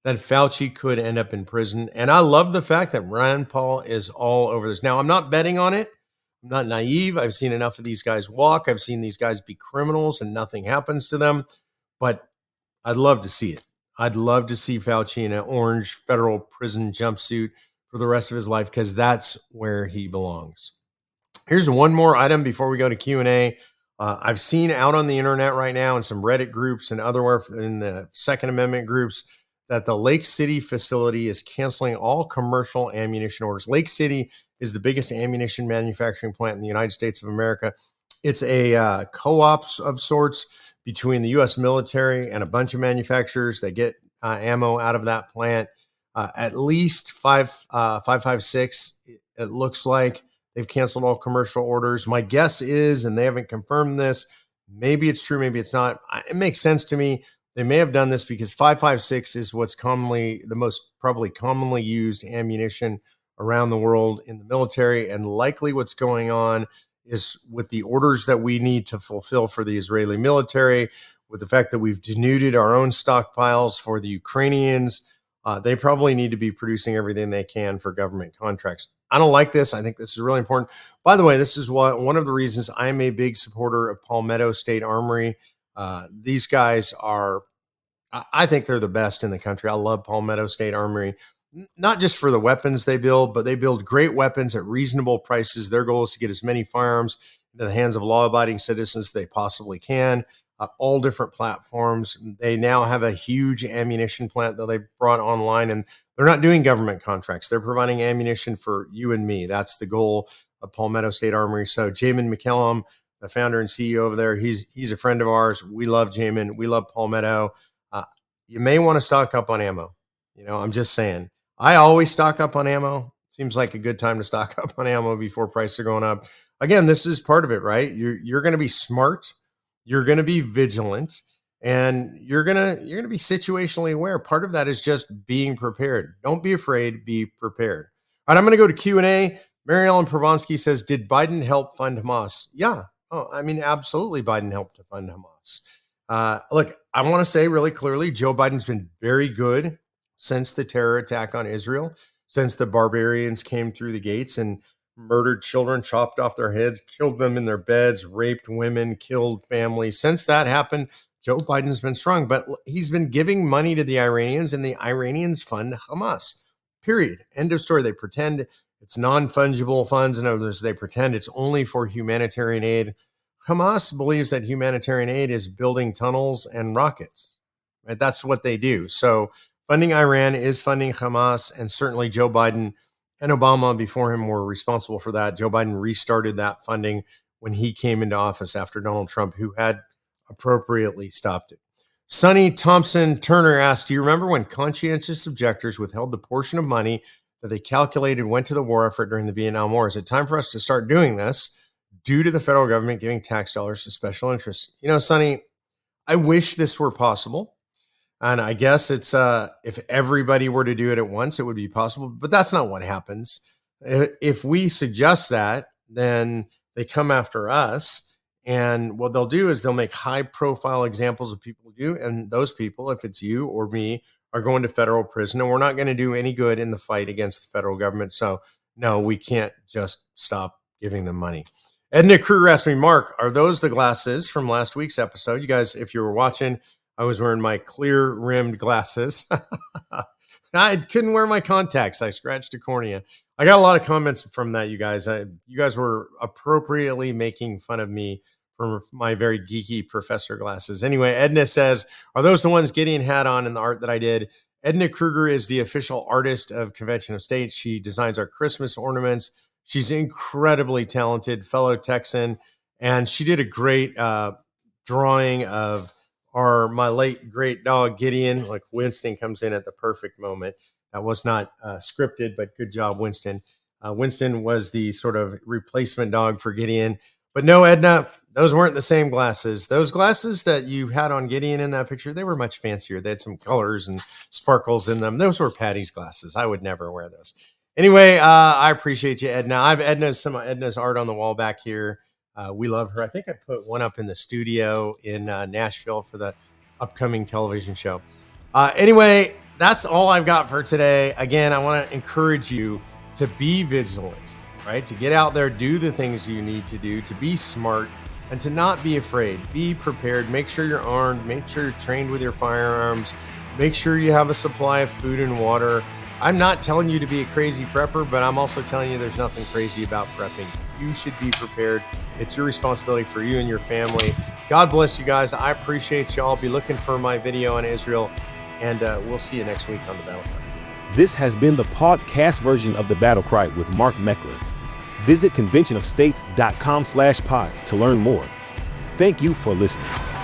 that 0.06 0.18
Fauci 0.18 0.74
could 0.74 1.00
end 1.00 1.18
up 1.18 1.34
in 1.34 1.46
prison. 1.46 1.90
And 1.94 2.12
I 2.12 2.20
love 2.20 2.54
the 2.54 2.62
fact 2.62 2.92
that 2.92 3.02
Rand 3.02 3.50
Paul 3.50 3.82
is 3.82 4.08
all 4.08 4.48
over 4.50 4.70
this. 4.70 4.84
Now, 4.84 5.00
I'm 5.00 5.08
not 5.08 5.32
betting 5.32 5.58
on 5.58 5.74
it. 5.74 5.90
I'm 6.44 6.50
not 6.50 6.68
naive. 6.68 7.18
I've 7.18 7.34
seen 7.34 7.52
enough 7.52 7.80
of 7.80 7.86
these 7.86 8.04
guys 8.04 8.30
walk. 8.30 8.70
I've 8.70 8.80
seen 8.80 9.02
these 9.02 9.18
guys 9.18 9.42
be 9.42 9.58
criminals 9.60 10.22
and 10.22 10.32
nothing 10.32 10.66
happens 10.66 11.10
to 11.10 11.18
them. 11.18 11.46
But 12.00 12.24
I'd 12.86 12.98
love 12.98 13.22
to 13.22 13.30
see 13.30 13.50
it. 13.50 13.66
I'd 13.98 14.16
love 14.16 14.46
to 14.48 14.56
see 14.56 14.78
Fauci 14.78 15.24
in 15.24 15.32
an 15.32 15.40
orange 15.40 15.94
federal 15.94 16.38
prison 16.40 16.92
jumpsuit 16.92 17.50
for 17.88 17.98
the 17.98 18.08
rest 18.08 18.32
of 18.32 18.36
his 18.36 18.48
life 18.48 18.70
because 18.70 18.94
that's 18.94 19.40
where 19.50 19.88
he 19.88 20.08
belongs. 20.08 20.74
Here's 21.48 21.70
one 21.70 21.96
more 21.96 22.16
item 22.16 22.44
before 22.44 22.70
we 22.70 22.78
go 22.78 22.90
to 22.90 22.96
Q 22.96 23.22
and 23.22 23.28
A. 23.28 23.58
Uh, 23.98 24.20
I've 24.22 24.40
seen 24.40 24.70
out 24.70 24.94
on 24.94 25.08
the 25.08 25.18
internet 25.18 25.56
right 25.56 25.74
now 25.74 25.96
in 25.96 26.04
some 26.04 26.22
Reddit 26.22 26.52
groups 26.52 26.92
and 26.92 27.02
otherwhere 27.02 27.42
in 27.58 27.80
the 27.80 28.08
Second 28.12 28.50
Amendment 28.50 28.86
groups 28.86 29.45
that 29.70 29.86
the 29.86 29.98
Lake 29.98 30.26
City 30.26 30.60
facility 30.60 31.28
is 31.28 31.42
canceling 31.42 31.96
all 31.96 32.26
commercial 32.26 32.92
ammunition 32.92 33.46
orders. 33.46 33.68
Lake 33.68 33.90
City 33.90 34.30
is 34.60 34.74
the 34.74 34.80
biggest 34.80 35.12
ammunition 35.12 35.68
manufacturing 35.68 36.34
plant 36.34 36.56
in 36.56 36.62
the 36.62 36.68
United 36.68 36.92
States 36.92 37.24
of 37.24 37.30
America. 37.30 37.74
It's 38.24 38.44
a 38.44 38.76
uh, 38.76 39.06
co-op 39.06 39.66
of 39.84 40.02
sorts 40.02 40.76
between 40.86 41.22
the 41.22 41.30
U.S. 41.30 41.58
military 41.58 42.30
and 42.30 42.44
a 42.44 42.48
bunch 42.48 42.74
of 42.74 42.80
manufacturers 42.80 43.62
that 43.62 43.72
get 43.72 43.96
uh, 44.22 44.38
ammo 44.40 44.80
out 44.80 44.96
of 44.96 45.06
that 45.06 45.30
plant. 45.30 45.70
Uh, 46.14 46.30
at 46.38 46.58
least 46.58 47.12
five 47.12 47.54
uh, 47.72 48.00
five 48.00 48.24
five 48.24 48.42
six. 48.42 49.02
It 49.38 49.50
looks 49.50 49.86
like 49.86 50.24
they've 50.56 50.68
canceled 50.68 51.04
all 51.04 51.18
commercial 51.18 51.64
orders. 51.64 52.08
My 52.08 52.22
guess 52.22 52.62
is, 52.62 53.04
and 53.04 53.18
they 53.18 53.26
haven't 53.26 53.50
confirmed 53.50 54.00
this. 54.00 54.26
Maybe 54.74 55.10
it's 55.10 55.26
true, 55.26 55.40
maybe 55.40 55.60
it's 55.60 55.74
not. 55.74 56.00
It 56.30 56.36
makes 56.36 56.62
sense 56.62 56.86
to 56.86 56.98
me. 56.98 57.26
They 57.56 57.64
may 57.64 57.78
have 57.78 57.92
done 57.92 58.10
this 58.10 58.26
because 58.26 58.54
556 58.54 59.36
is 59.36 59.54
what's 59.54 59.76
commonly 59.76 60.44
the 60.48 60.56
most 60.56 60.92
probably 61.00 61.30
commonly 61.30 61.82
used 61.82 62.24
ammunition 62.26 63.00
around 63.40 63.70
the 63.70 63.78
world 63.78 64.22
in 64.26 64.40
the 64.40 64.46
military, 64.46 65.10
and 65.10 65.26
likely 65.26 65.74
what's 65.74 65.94
going 65.94 66.32
on 66.32 66.68
is 67.06 67.38
with 67.50 67.70
the 67.70 67.82
orders 67.84 68.26
that 68.26 68.42
we 68.42 68.60
need 68.60 68.88
to 68.88 69.00
fulfill 69.00 69.48
for 69.48 69.64
the 69.64 69.78
Israeli 69.78 70.18
military, 70.18 70.90
with 71.30 71.40
the 71.40 71.48
fact 71.48 71.72
that 71.72 71.80
we've 71.80 72.02
denuded 72.02 72.56
our 72.56 72.76
own 72.76 72.90
stockpiles 72.90 73.80
for 73.80 74.00
the 74.00 74.08
Ukrainians. 74.08 75.12
Uh, 75.44 75.60
they 75.60 75.76
probably 75.76 76.16
need 76.16 76.32
to 76.32 76.38
be 76.38 76.52
producing 76.52 76.96
everything 76.96 77.30
they 77.30 77.44
can 77.44 77.78
for 77.78 77.92
government 77.92 78.36
contracts. 78.38 78.88
I 79.12 79.20
don't 79.20 79.32
like 79.32 79.52
this. 79.52 79.74
I 79.74 79.82
think 79.82 79.98
this 79.98 80.14
is 80.14 80.20
really 80.20 80.40
important. 80.40 80.72
By 81.04 81.16
the 81.16 81.24
way, 81.24 81.38
this 81.38 81.56
is 81.56 81.70
what, 81.70 82.02
one 82.02 82.18
of 82.18 82.26
the 82.26 82.32
reasons 82.32 82.70
I'm 82.76 83.00
a 83.00 83.12
big 83.12 83.38
supporter 83.38 83.88
of 83.88 84.02
Palmetto 84.02 84.52
State 84.54 84.82
Armory. 84.82 85.36
Uh, 85.76 86.08
these 86.12 86.48
guys 86.48 86.94
are, 87.02 87.42
I 88.32 88.46
think 88.46 88.66
they're 88.66 88.80
the 88.80 88.88
best 88.88 89.24
in 89.24 89.32
the 89.32 89.40
country. 89.40 89.70
I 89.70 89.74
love 89.74 90.04
Palmetto 90.04 90.48
State 90.48 90.74
Armory 90.74 91.16
not 91.78 92.00
just 92.00 92.18
for 92.18 92.32
the 92.32 92.40
weapons 92.40 92.86
they 92.86 92.98
build, 92.98 93.34
but 93.34 93.46
they 93.46 93.56
build 93.56 93.86
great 93.86 94.14
weapons 94.14 94.56
at 94.56 94.64
reasonable 94.64 95.20
prices. 95.20 95.70
Their 95.70 95.86
goal 95.86 96.04
is 96.04 96.12
to 96.12 96.20
get 96.20 96.30
as 96.30 96.44
many 96.44 96.64
firearms 96.64 97.40
into 97.54 97.66
the 97.66 97.72
hands 97.72 97.96
of 97.96 98.04
law 98.04 98.26
abiding 98.26 98.60
citizens 98.60 99.12
they 99.12 99.26
possibly 99.26 99.80
can. 99.80 100.26
Uh, 100.58 100.68
all 100.80 101.02
different 101.02 101.34
platforms. 101.34 102.18
They 102.40 102.56
now 102.56 102.84
have 102.84 103.04
a 103.04 103.12
huge 103.12 103.66
ammunition 103.66 104.30
plant 104.30 104.56
that 104.58 104.68
they 104.68 104.80
brought 104.98 105.20
online, 105.20 105.70
and 105.70 105.84
they're 106.16 106.26
not 106.26 106.42
doing 106.42 106.64
government 106.64 107.04
contracts. 107.04 107.50
They're 107.50 107.60
providing 107.60 108.02
ammunition 108.02 108.56
for 108.56 108.88
you 108.92 109.12
and 109.12 109.28
me. 109.28 109.48
That's 109.48 109.78
the 109.78 109.86
goal 109.86 110.30
of 110.62 110.72
Palmetto 110.72 111.10
State 111.10 111.34
Armory. 111.34 111.68
So, 111.68 111.92
Jamin 111.92 112.34
McCallum, 112.34 112.84
the 113.26 113.30
founder 113.30 113.60
and 113.60 113.68
CEO 113.68 114.00
over 114.00 114.16
there, 114.16 114.36
he's 114.36 114.72
he's 114.74 114.92
a 114.92 114.98
friend 114.98 115.22
of 115.22 115.28
ours. 115.28 115.64
We 115.64 115.86
love 115.86 116.12
Jamin. 116.12 116.56
We 116.56 116.68
love 116.68 116.86
Palmetto. 116.94 117.54
Uh, 117.92 118.04
you 118.48 118.60
may 118.60 118.78
want 118.78 118.98
to 118.98 119.02
stock 119.02 119.34
up 119.34 119.50
on 119.50 119.62
ammo. 119.62 119.96
You 120.36 120.46
know, 120.46 120.58
I'm 120.58 120.72
just 120.72 120.94
saying. 120.94 121.30
I 121.58 121.76
always 121.76 122.12
stock 122.12 122.40
up 122.40 122.56
on 122.56 122.68
ammo. 122.68 123.14
Seems 123.30 123.56
like 123.56 123.74
a 123.74 123.80
good 123.80 123.98
time 123.98 124.18
to 124.20 124.24
stock 124.24 124.56
up 124.64 124.74
on 124.78 124.86
ammo 124.86 125.16
before 125.16 125.48
prices 125.48 125.80
are 125.80 125.84
going 125.84 126.04
up. 126.04 126.28
Again, 126.62 126.86
this 126.86 127.06
is 127.06 127.20
part 127.20 127.44
of 127.44 127.52
it, 127.52 127.64
right? 127.64 127.92
You're 127.92 128.16
you're 128.24 128.42
going 128.42 128.54
to 128.54 128.60
be 128.60 128.68
smart, 128.68 129.34
you're 129.84 130.04
going 130.04 130.20
to 130.20 130.24
be 130.24 130.42
vigilant, 130.42 131.22
and 131.62 132.16
you're 132.20 132.44
gonna 132.44 132.78
you're 132.84 132.98
gonna 133.00 133.10
be 133.10 133.18
situationally 133.18 133.94
aware. 133.94 134.20
Part 134.20 134.46
of 134.46 134.52
that 134.52 134.68
is 134.68 134.82
just 134.82 135.26
being 135.26 135.58
prepared. 135.58 136.14
Don't 136.24 136.44
be 136.44 136.54
afraid. 136.54 137.06
Be 137.06 137.26
prepared. 137.26 137.88
All 138.28 138.36
right, 138.36 138.38
I'm 138.40 138.46
going 138.46 138.58
to 138.58 138.64
go 138.64 138.68
to 138.68 138.74
Q 138.74 138.98
and 139.00 139.08
A. 139.08 139.40
Mary 139.66 139.88
Ellen 139.88 140.06
Prabonsky 140.06 140.60
says, 140.60 140.84
"Did 140.84 141.10
Biden 141.10 141.44
help 141.44 141.76
fund 141.76 141.98
Hamas?" 141.98 142.48
Yeah. 142.54 142.84
Oh, 143.12 143.28
I 143.32 143.42
mean, 143.42 143.62
absolutely. 143.62 144.24
Biden 144.24 144.52
helped 144.52 144.78
to 144.78 144.84
fund 144.84 145.10
Hamas. 145.10 145.62
Uh, 146.10 146.40
look, 146.52 146.76
I 146.94 147.02
want 147.02 147.22
to 147.22 147.26
say 147.26 147.48
really 147.48 147.72
clearly, 147.72 148.12
Joe 148.12 148.34
Biden's 148.34 148.68
been 148.68 148.90
very 149.02 149.30
good 149.30 149.80
since 150.18 150.54
the 150.54 150.64
terror 150.64 150.98
attack 150.98 151.36
on 151.36 151.48
Israel, 151.48 151.94
since 152.28 152.56
the 152.56 152.66
barbarians 152.66 153.44
came 153.44 153.72
through 153.72 153.92
the 153.92 154.00
gates 154.00 154.38
and 154.38 154.62
murdered 154.98 155.42
children, 155.42 155.82
chopped 155.82 156.20
off 156.20 156.36
their 156.36 156.54
heads, 156.54 156.80
killed 156.82 157.20
them 157.20 157.38
in 157.38 157.46
their 157.46 157.58
beds, 157.58 158.06
raped 158.06 158.48
women, 158.48 158.96
killed 158.96 159.44
families. 159.46 160.00
Since 160.00 160.26
that 160.26 160.48
happened, 160.48 160.90
Joe 161.22 161.38
Biden's 161.38 161.82
been 161.82 161.96
strong, 161.96 162.28
but 162.28 162.46
he's 162.66 162.90
been 162.90 163.10
giving 163.10 163.50
money 163.50 163.76
to 163.76 163.84
the 163.84 164.00
Iranians, 164.00 164.54
and 164.54 164.64
the 164.64 164.76
Iranians 164.78 165.42
fund 165.42 165.74
Hamas. 165.74 166.42
Period. 166.84 167.24
End 167.36 167.52
of 167.52 167.62
story. 167.62 167.82
They 167.82 167.92
pretend 167.92 168.46
it's 168.86 169.00
non 169.00 169.28
fungible 169.28 169.88
funds. 169.90 170.20
In 170.20 170.28
other 170.28 170.40
words, 170.40 170.62
they 170.62 170.72
pretend 170.72 171.16
it's 171.16 171.30
only 171.34 171.66
for 171.66 171.88
humanitarian 171.88 172.64
aid. 172.64 172.94
Hamas 173.48 173.96
believes 173.96 174.30
that 174.30 174.44
humanitarian 174.44 175.10
aid 175.10 175.32
is 175.32 175.48
building 175.48 175.92
tunnels 175.92 176.46
and 176.46 176.76
rockets. 176.76 177.40
Right? 177.84 177.98
That's 177.98 178.24
what 178.24 178.44
they 178.44 178.58
do. 178.58 178.88
So 178.88 179.32
Funding 179.68 179.92
Iran 179.92 180.36
is 180.36 180.62
funding 180.62 180.94
Hamas, 180.94 181.52
and 181.60 181.72
certainly 181.72 182.10
Joe 182.10 182.30
Biden 182.30 182.74
and 183.20 183.32
Obama 183.32 183.76
before 183.76 184.14
him 184.14 184.28
were 184.28 184.46
responsible 184.46 185.00
for 185.00 185.12
that. 185.14 185.36
Joe 185.36 185.50
Biden 185.50 185.82
restarted 185.82 186.38
that 186.38 186.64
funding 186.64 187.04
when 187.40 187.54
he 187.54 187.74
came 187.74 188.04
into 188.04 188.16
office 188.16 188.56
after 188.56 188.80
Donald 188.80 189.10
Trump, 189.10 189.34
who 189.36 189.56
had 189.58 189.82
appropriately 190.30 191.10
stopped 191.10 191.52
it. 191.52 191.60
Sonny 192.06 192.52
Thompson 192.52 193.20
Turner 193.20 193.58
asked, 193.58 193.88
Do 193.88 193.96
you 193.96 194.02
remember 194.02 194.28
when 194.28 194.46
conscientious 194.46 195.26
objectors 195.26 195.80
withheld 195.80 196.12
the 196.12 196.20
portion 196.20 196.60
of 196.60 196.66
money 196.66 197.02
that 197.42 197.50
they 197.50 197.60
calculated 197.60 198.24
went 198.24 198.46
to 198.48 198.54
the 198.54 198.64
war 198.64 198.86
effort 198.88 199.08
during 199.08 199.26
the 199.26 199.34
Vietnam 199.34 199.72
War? 199.72 199.88
Is 199.88 199.98
it 199.98 200.06
time 200.06 200.28
for 200.28 200.38
us 200.38 200.52
to 200.52 200.60
start 200.60 200.88
doing 200.88 201.18
this 201.18 201.56
due 202.04 202.24
to 202.24 202.32
the 202.32 202.40
federal 202.40 202.68
government 202.68 203.02
giving 203.02 203.22
tax 203.22 203.54
dollars 203.54 203.84
to 203.84 203.92
special 203.92 204.32
interests? 204.32 204.78
You 204.82 204.90
know, 204.90 205.00
Sonny, 205.00 205.44
I 206.08 206.16
wish 206.16 206.56
this 206.56 206.80
were 206.80 206.92
possible. 206.92 207.56
And 208.22 208.40
I 208.40 208.54
guess 208.54 208.92
it's 208.92 209.14
uh, 209.14 209.50
if 209.64 209.78
everybody 209.90 210.50
were 210.50 210.64
to 210.64 210.74
do 210.74 210.92
it 210.92 210.98
at 210.98 211.10
once, 211.10 211.40
it 211.40 211.44
would 211.44 211.56
be 211.56 211.68
possible. 211.68 212.10
But 212.10 212.32
that's 212.32 212.54
not 212.54 212.70
what 212.70 212.82
happens. 212.82 213.42
If 213.82 214.44
we 214.44 214.70
suggest 214.70 215.30
that, 215.30 215.68
then 215.90 216.48
they 216.76 216.86
come 216.86 217.12
after 217.12 217.50
us. 217.50 218.18
And 218.46 218.98
what 219.00 219.12
they'll 219.12 219.26
do 219.26 219.50
is 219.50 219.62
they'll 219.62 219.74
make 219.74 219.92
high 219.92 220.22
profile 220.22 220.84
examples 220.84 221.34
of 221.34 221.42
people 221.42 221.66
who 221.66 221.96
do. 221.96 222.02
And 222.02 222.32
those 222.32 222.54
people, 222.54 222.90
if 222.90 223.04
it's 223.04 223.22
you 223.22 223.48
or 223.48 223.68
me, 223.68 224.04
are 224.36 224.42
going 224.42 224.62
to 224.64 224.68
federal 224.68 225.06
prison. 225.06 225.40
And 225.40 225.50
we're 225.50 225.58
not 225.58 225.78
going 225.78 225.88
to 225.88 225.94
do 225.94 226.14
any 226.14 226.34
good 226.34 226.60
in 226.60 226.72
the 226.72 226.78
fight 226.78 227.08
against 227.08 227.44
the 227.44 227.58
federal 227.58 227.78
government. 227.78 228.12
So, 228.12 228.42
no, 228.76 229.00
we 229.00 229.16
can't 229.16 229.54
just 229.66 230.08
stop 230.14 230.60
giving 230.82 231.06
them 231.06 231.16
money. 231.16 231.46
Edna 231.94 232.20
Kruger 232.20 232.50
asked 232.50 232.68
me, 232.68 232.76
Mark, 232.76 233.16
are 233.18 233.32
those 233.32 233.62
the 233.62 233.70
glasses 233.70 234.28
from 234.30 234.50
last 234.50 234.76
week's 234.76 235.00
episode? 235.00 235.42
You 235.42 235.48
guys, 235.48 235.74
if 235.74 235.94
you 235.94 236.02
were 236.02 236.12
watching, 236.12 236.60
I 236.98 237.06
was 237.06 237.22
wearing 237.22 237.40
my 237.40 237.58
clear 237.58 238.14
rimmed 238.14 238.60
glasses. 238.60 239.26
I 240.54 240.76
couldn't 240.76 241.14
wear 241.14 241.28
my 241.28 241.40
contacts. 241.40 242.02
I 242.02 242.10
scratched 242.10 242.54
a 242.54 242.60
cornea. 242.60 243.04
I 243.40 243.46
got 243.46 243.58
a 243.58 243.62
lot 243.62 243.80
of 243.80 243.88
comments 243.88 244.24
from 244.34 244.52
that, 244.52 244.68
you 244.68 244.78
guys. 244.78 245.08
I, 245.08 245.20
you 245.48 245.58
guys 245.58 245.78
were 245.78 246.10
appropriately 246.22 247.14
making 247.14 247.60
fun 247.60 247.80
of 247.80 247.90
me 247.90 248.22
for 248.58 248.84
my 248.92 249.16
very 249.16 249.40
geeky 249.40 249.88
professor 249.88 250.38
glasses. 250.38 250.84
Anyway, 250.84 251.12
Edna 251.12 251.46
says, 251.46 251.86
Are 252.16 252.22
those 252.22 252.42
the 252.42 252.50
ones 252.50 252.72
Gideon 252.72 253.02
had 253.02 253.28
on 253.28 253.46
in 253.46 253.54
the 253.54 253.60
art 253.60 253.82
that 253.82 253.90
I 253.90 254.00
did? 254.00 254.30
Edna 254.64 254.90
Kruger 254.90 255.28
is 255.28 255.48
the 255.48 255.60
official 255.60 256.06
artist 256.10 256.52
of 256.52 256.74
Convention 256.74 257.14
of 257.14 257.22
States. 257.22 257.54
She 257.54 257.80
designs 257.80 258.18
our 258.18 258.28
Christmas 258.28 258.78
ornaments. 258.78 259.32
She's 259.64 259.92
incredibly 259.92 260.86
talented, 260.86 261.46
fellow 261.46 261.76
Texan, 261.76 262.38
and 262.80 263.08
she 263.08 263.24
did 263.24 263.40
a 263.40 263.44
great 263.44 263.98
uh, 263.98 264.34
drawing 264.86 265.46
of 265.46 265.94
are 266.34 266.68
my 266.68 266.90
late 266.90 267.32
great 267.32 267.64
dog 267.64 267.98
Gideon. 267.98 268.46
Like 268.48 268.64
Winston 268.72 269.16
comes 269.16 269.42
in 269.42 269.54
at 269.54 269.66
the 269.66 269.72
perfect 269.72 270.20
moment. 270.20 270.56
That 270.94 271.04
was 271.04 271.26
not 271.26 271.52
uh, 271.64 271.78
scripted, 271.78 272.36
but 272.36 272.56
good 272.58 272.72
job, 272.72 273.00
Winston. 273.00 273.42
Uh, 273.86 273.94
Winston 273.94 274.44
was 274.44 274.72
the 274.72 274.92
sort 274.92 275.16
of 275.16 275.40
replacement 275.46 276.12
dog 276.12 276.40
for 276.40 276.52
Gideon. 276.52 276.98
But 277.34 277.46
no, 277.46 277.64
Edna, 277.64 278.08
those 278.36 278.54
weren't 278.54 278.76
the 278.76 278.82
same 278.82 279.10
glasses. 279.10 279.68
Those 279.68 279.92
glasses 279.92 280.44
that 280.44 280.66
you 280.66 280.88
had 280.88 281.10
on 281.10 281.28
Gideon 281.28 281.62
in 281.62 281.72
that 281.72 281.88
picture, 281.88 282.12
they 282.12 282.26
were 282.26 282.36
much 282.36 282.60
fancier. 282.60 283.00
They 283.00 283.10
had 283.10 283.22
some 283.22 283.38
colors 283.38 283.88
and 283.88 284.02
sparkles 284.30 284.90
in 284.90 285.00
them. 285.00 285.18
Those 285.18 285.40
were 285.40 285.50
Patty's 285.50 285.90
glasses. 285.90 286.36
I 286.36 286.46
would 286.46 286.62
never 286.62 286.92
wear 286.92 287.08
those. 287.08 287.34
Anyway, 287.78 288.18
uh, 288.18 288.26
I 288.28 288.72
appreciate 288.72 289.22
you, 289.22 289.30
Edna. 289.30 289.56
I 289.56 289.70
have 289.70 289.80
Edna's 289.80 290.20
some 290.20 290.36
Edna's 290.36 290.78
art 290.78 290.98
on 290.98 291.08
the 291.08 291.14
wall 291.14 291.34
back 291.34 291.62
here. 291.64 292.00
Uh, 292.36 292.52
we 292.54 292.68
love 292.68 292.92
her. 292.92 293.02
I 293.02 293.08
think 293.08 293.30
I 293.30 293.34
put 293.48 293.68
one 293.70 293.82
up 293.82 293.98
in 293.98 294.06
the 294.06 294.16
studio 294.16 294.96
in 295.06 295.30
uh, 295.30 295.46
Nashville 295.46 296.02
for 296.02 296.18
the 296.18 296.36
upcoming 296.82 297.26
television 297.26 297.74
show. 297.74 298.02
Uh, 298.54 298.72
anyway, 298.76 299.34
that's 299.58 299.86
all 299.86 300.10
I've 300.10 300.26
got 300.26 300.50
for 300.50 300.62
today. 300.62 301.14
Again, 301.18 301.54
I 301.54 301.58
want 301.58 301.88
to 301.88 301.94
encourage 301.94 302.52
you 302.52 302.82
to 303.16 303.28
be 303.28 303.64
vigilant, 303.64 304.36
right? 304.68 304.86
To 304.86 304.96
get 304.96 305.14
out 305.14 305.34
there, 305.34 305.50
do 305.50 305.78
the 305.78 305.92
things 305.92 306.30
you 306.30 306.42
need 306.42 306.68
to 306.68 306.78
do, 306.78 307.02
to 307.04 307.14
be 307.16 307.38
smart 307.38 307.88
and 308.32 308.40
to 308.40 308.50
not 308.50 308.82
be 308.84 308.98
afraid. 308.98 309.40
Be 309.54 309.74
prepared. 309.74 310.30
Make 310.30 310.48
sure 310.48 310.66
you're 310.66 310.82
armed. 310.82 311.26
Make 311.26 311.48
sure 311.48 311.64
you're 311.64 311.72
trained 311.74 312.10
with 312.10 312.22
your 312.22 312.32
firearms. 312.32 313.14
Make 313.58 313.74
sure 313.74 313.98
you 313.98 314.12
have 314.12 314.30
a 314.30 314.34
supply 314.34 314.80
of 314.80 314.90
food 314.90 315.20
and 315.20 315.40
water. 315.40 315.84
I'm 316.22 316.38
not 316.38 316.62
telling 316.62 316.90
you 316.90 316.98
to 317.00 317.06
be 317.06 317.22
a 317.22 317.26
crazy 317.26 317.66
prepper, 317.66 318.10
but 318.10 318.24
I'm 318.24 318.38
also 318.38 318.62
telling 318.62 318.92
you 318.92 318.98
there's 318.98 319.18
nothing 319.18 319.46
crazy 319.46 319.84
about 319.84 320.08
prepping. 320.18 320.48
You 320.80 320.94
should 320.94 321.14
be 321.20 321.32
prepared. 321.32 321.84
It's 322.20 322.36
your 322.38 322.46
responsibility 322.46 323.06
for 323.06 323.22
you 323.22 323.38
and 323.38 323.48
your 323.48 323.60
family. 323.60 324.14
God 324.50 324.70
bless 324.70 325.00
you 325.00 325.06
guys. 325.06 325.34
I 325.34 325.52
appreciate 325.52 326.16
y'all. 326.16 326.36
Be 326.36 326.50
looking 326.50 326.78
for 326.78 326.98
my 326.98 327.18
video 327.18 327.56
on 327.56 327.66
Israel, 327.66 328.10
and 328.60 328.82
uh, 328.84 329.02
we'll 329.06 329.20
see 329.20 329.38
you 329.38 329.44
next 329.44 329.68
week 329.68 329.82
on 329.88 329.98
the 329.98 330.04
Battle 330.04 330.24
Cry. 330.24 330.94
This 330.96 331.14
has 331.14 331.36
been 331.36 331.56
the 331.56 331.64
podcast 331.64 332.40
version 332.40 332.76
of 332.76 332.88
the 332.88 332.96
Battle 332.96 333.24
Cry 333.24 333.48
with 333.48 333.74
Mark 333.76 333.96
Meckler. 333.96 334.42
Visit 335.02 335.34
conventionofstates.com 335.34 336.86
slash 336.86 337.22
pod 337.22 337.52
to 337.68 337.76
learn 337.76 337.98
more. 337.98 338.28
Thank 338.94 339.22
you 339.22 339.34
for 339.34 339.54
listening. 339.54 340.15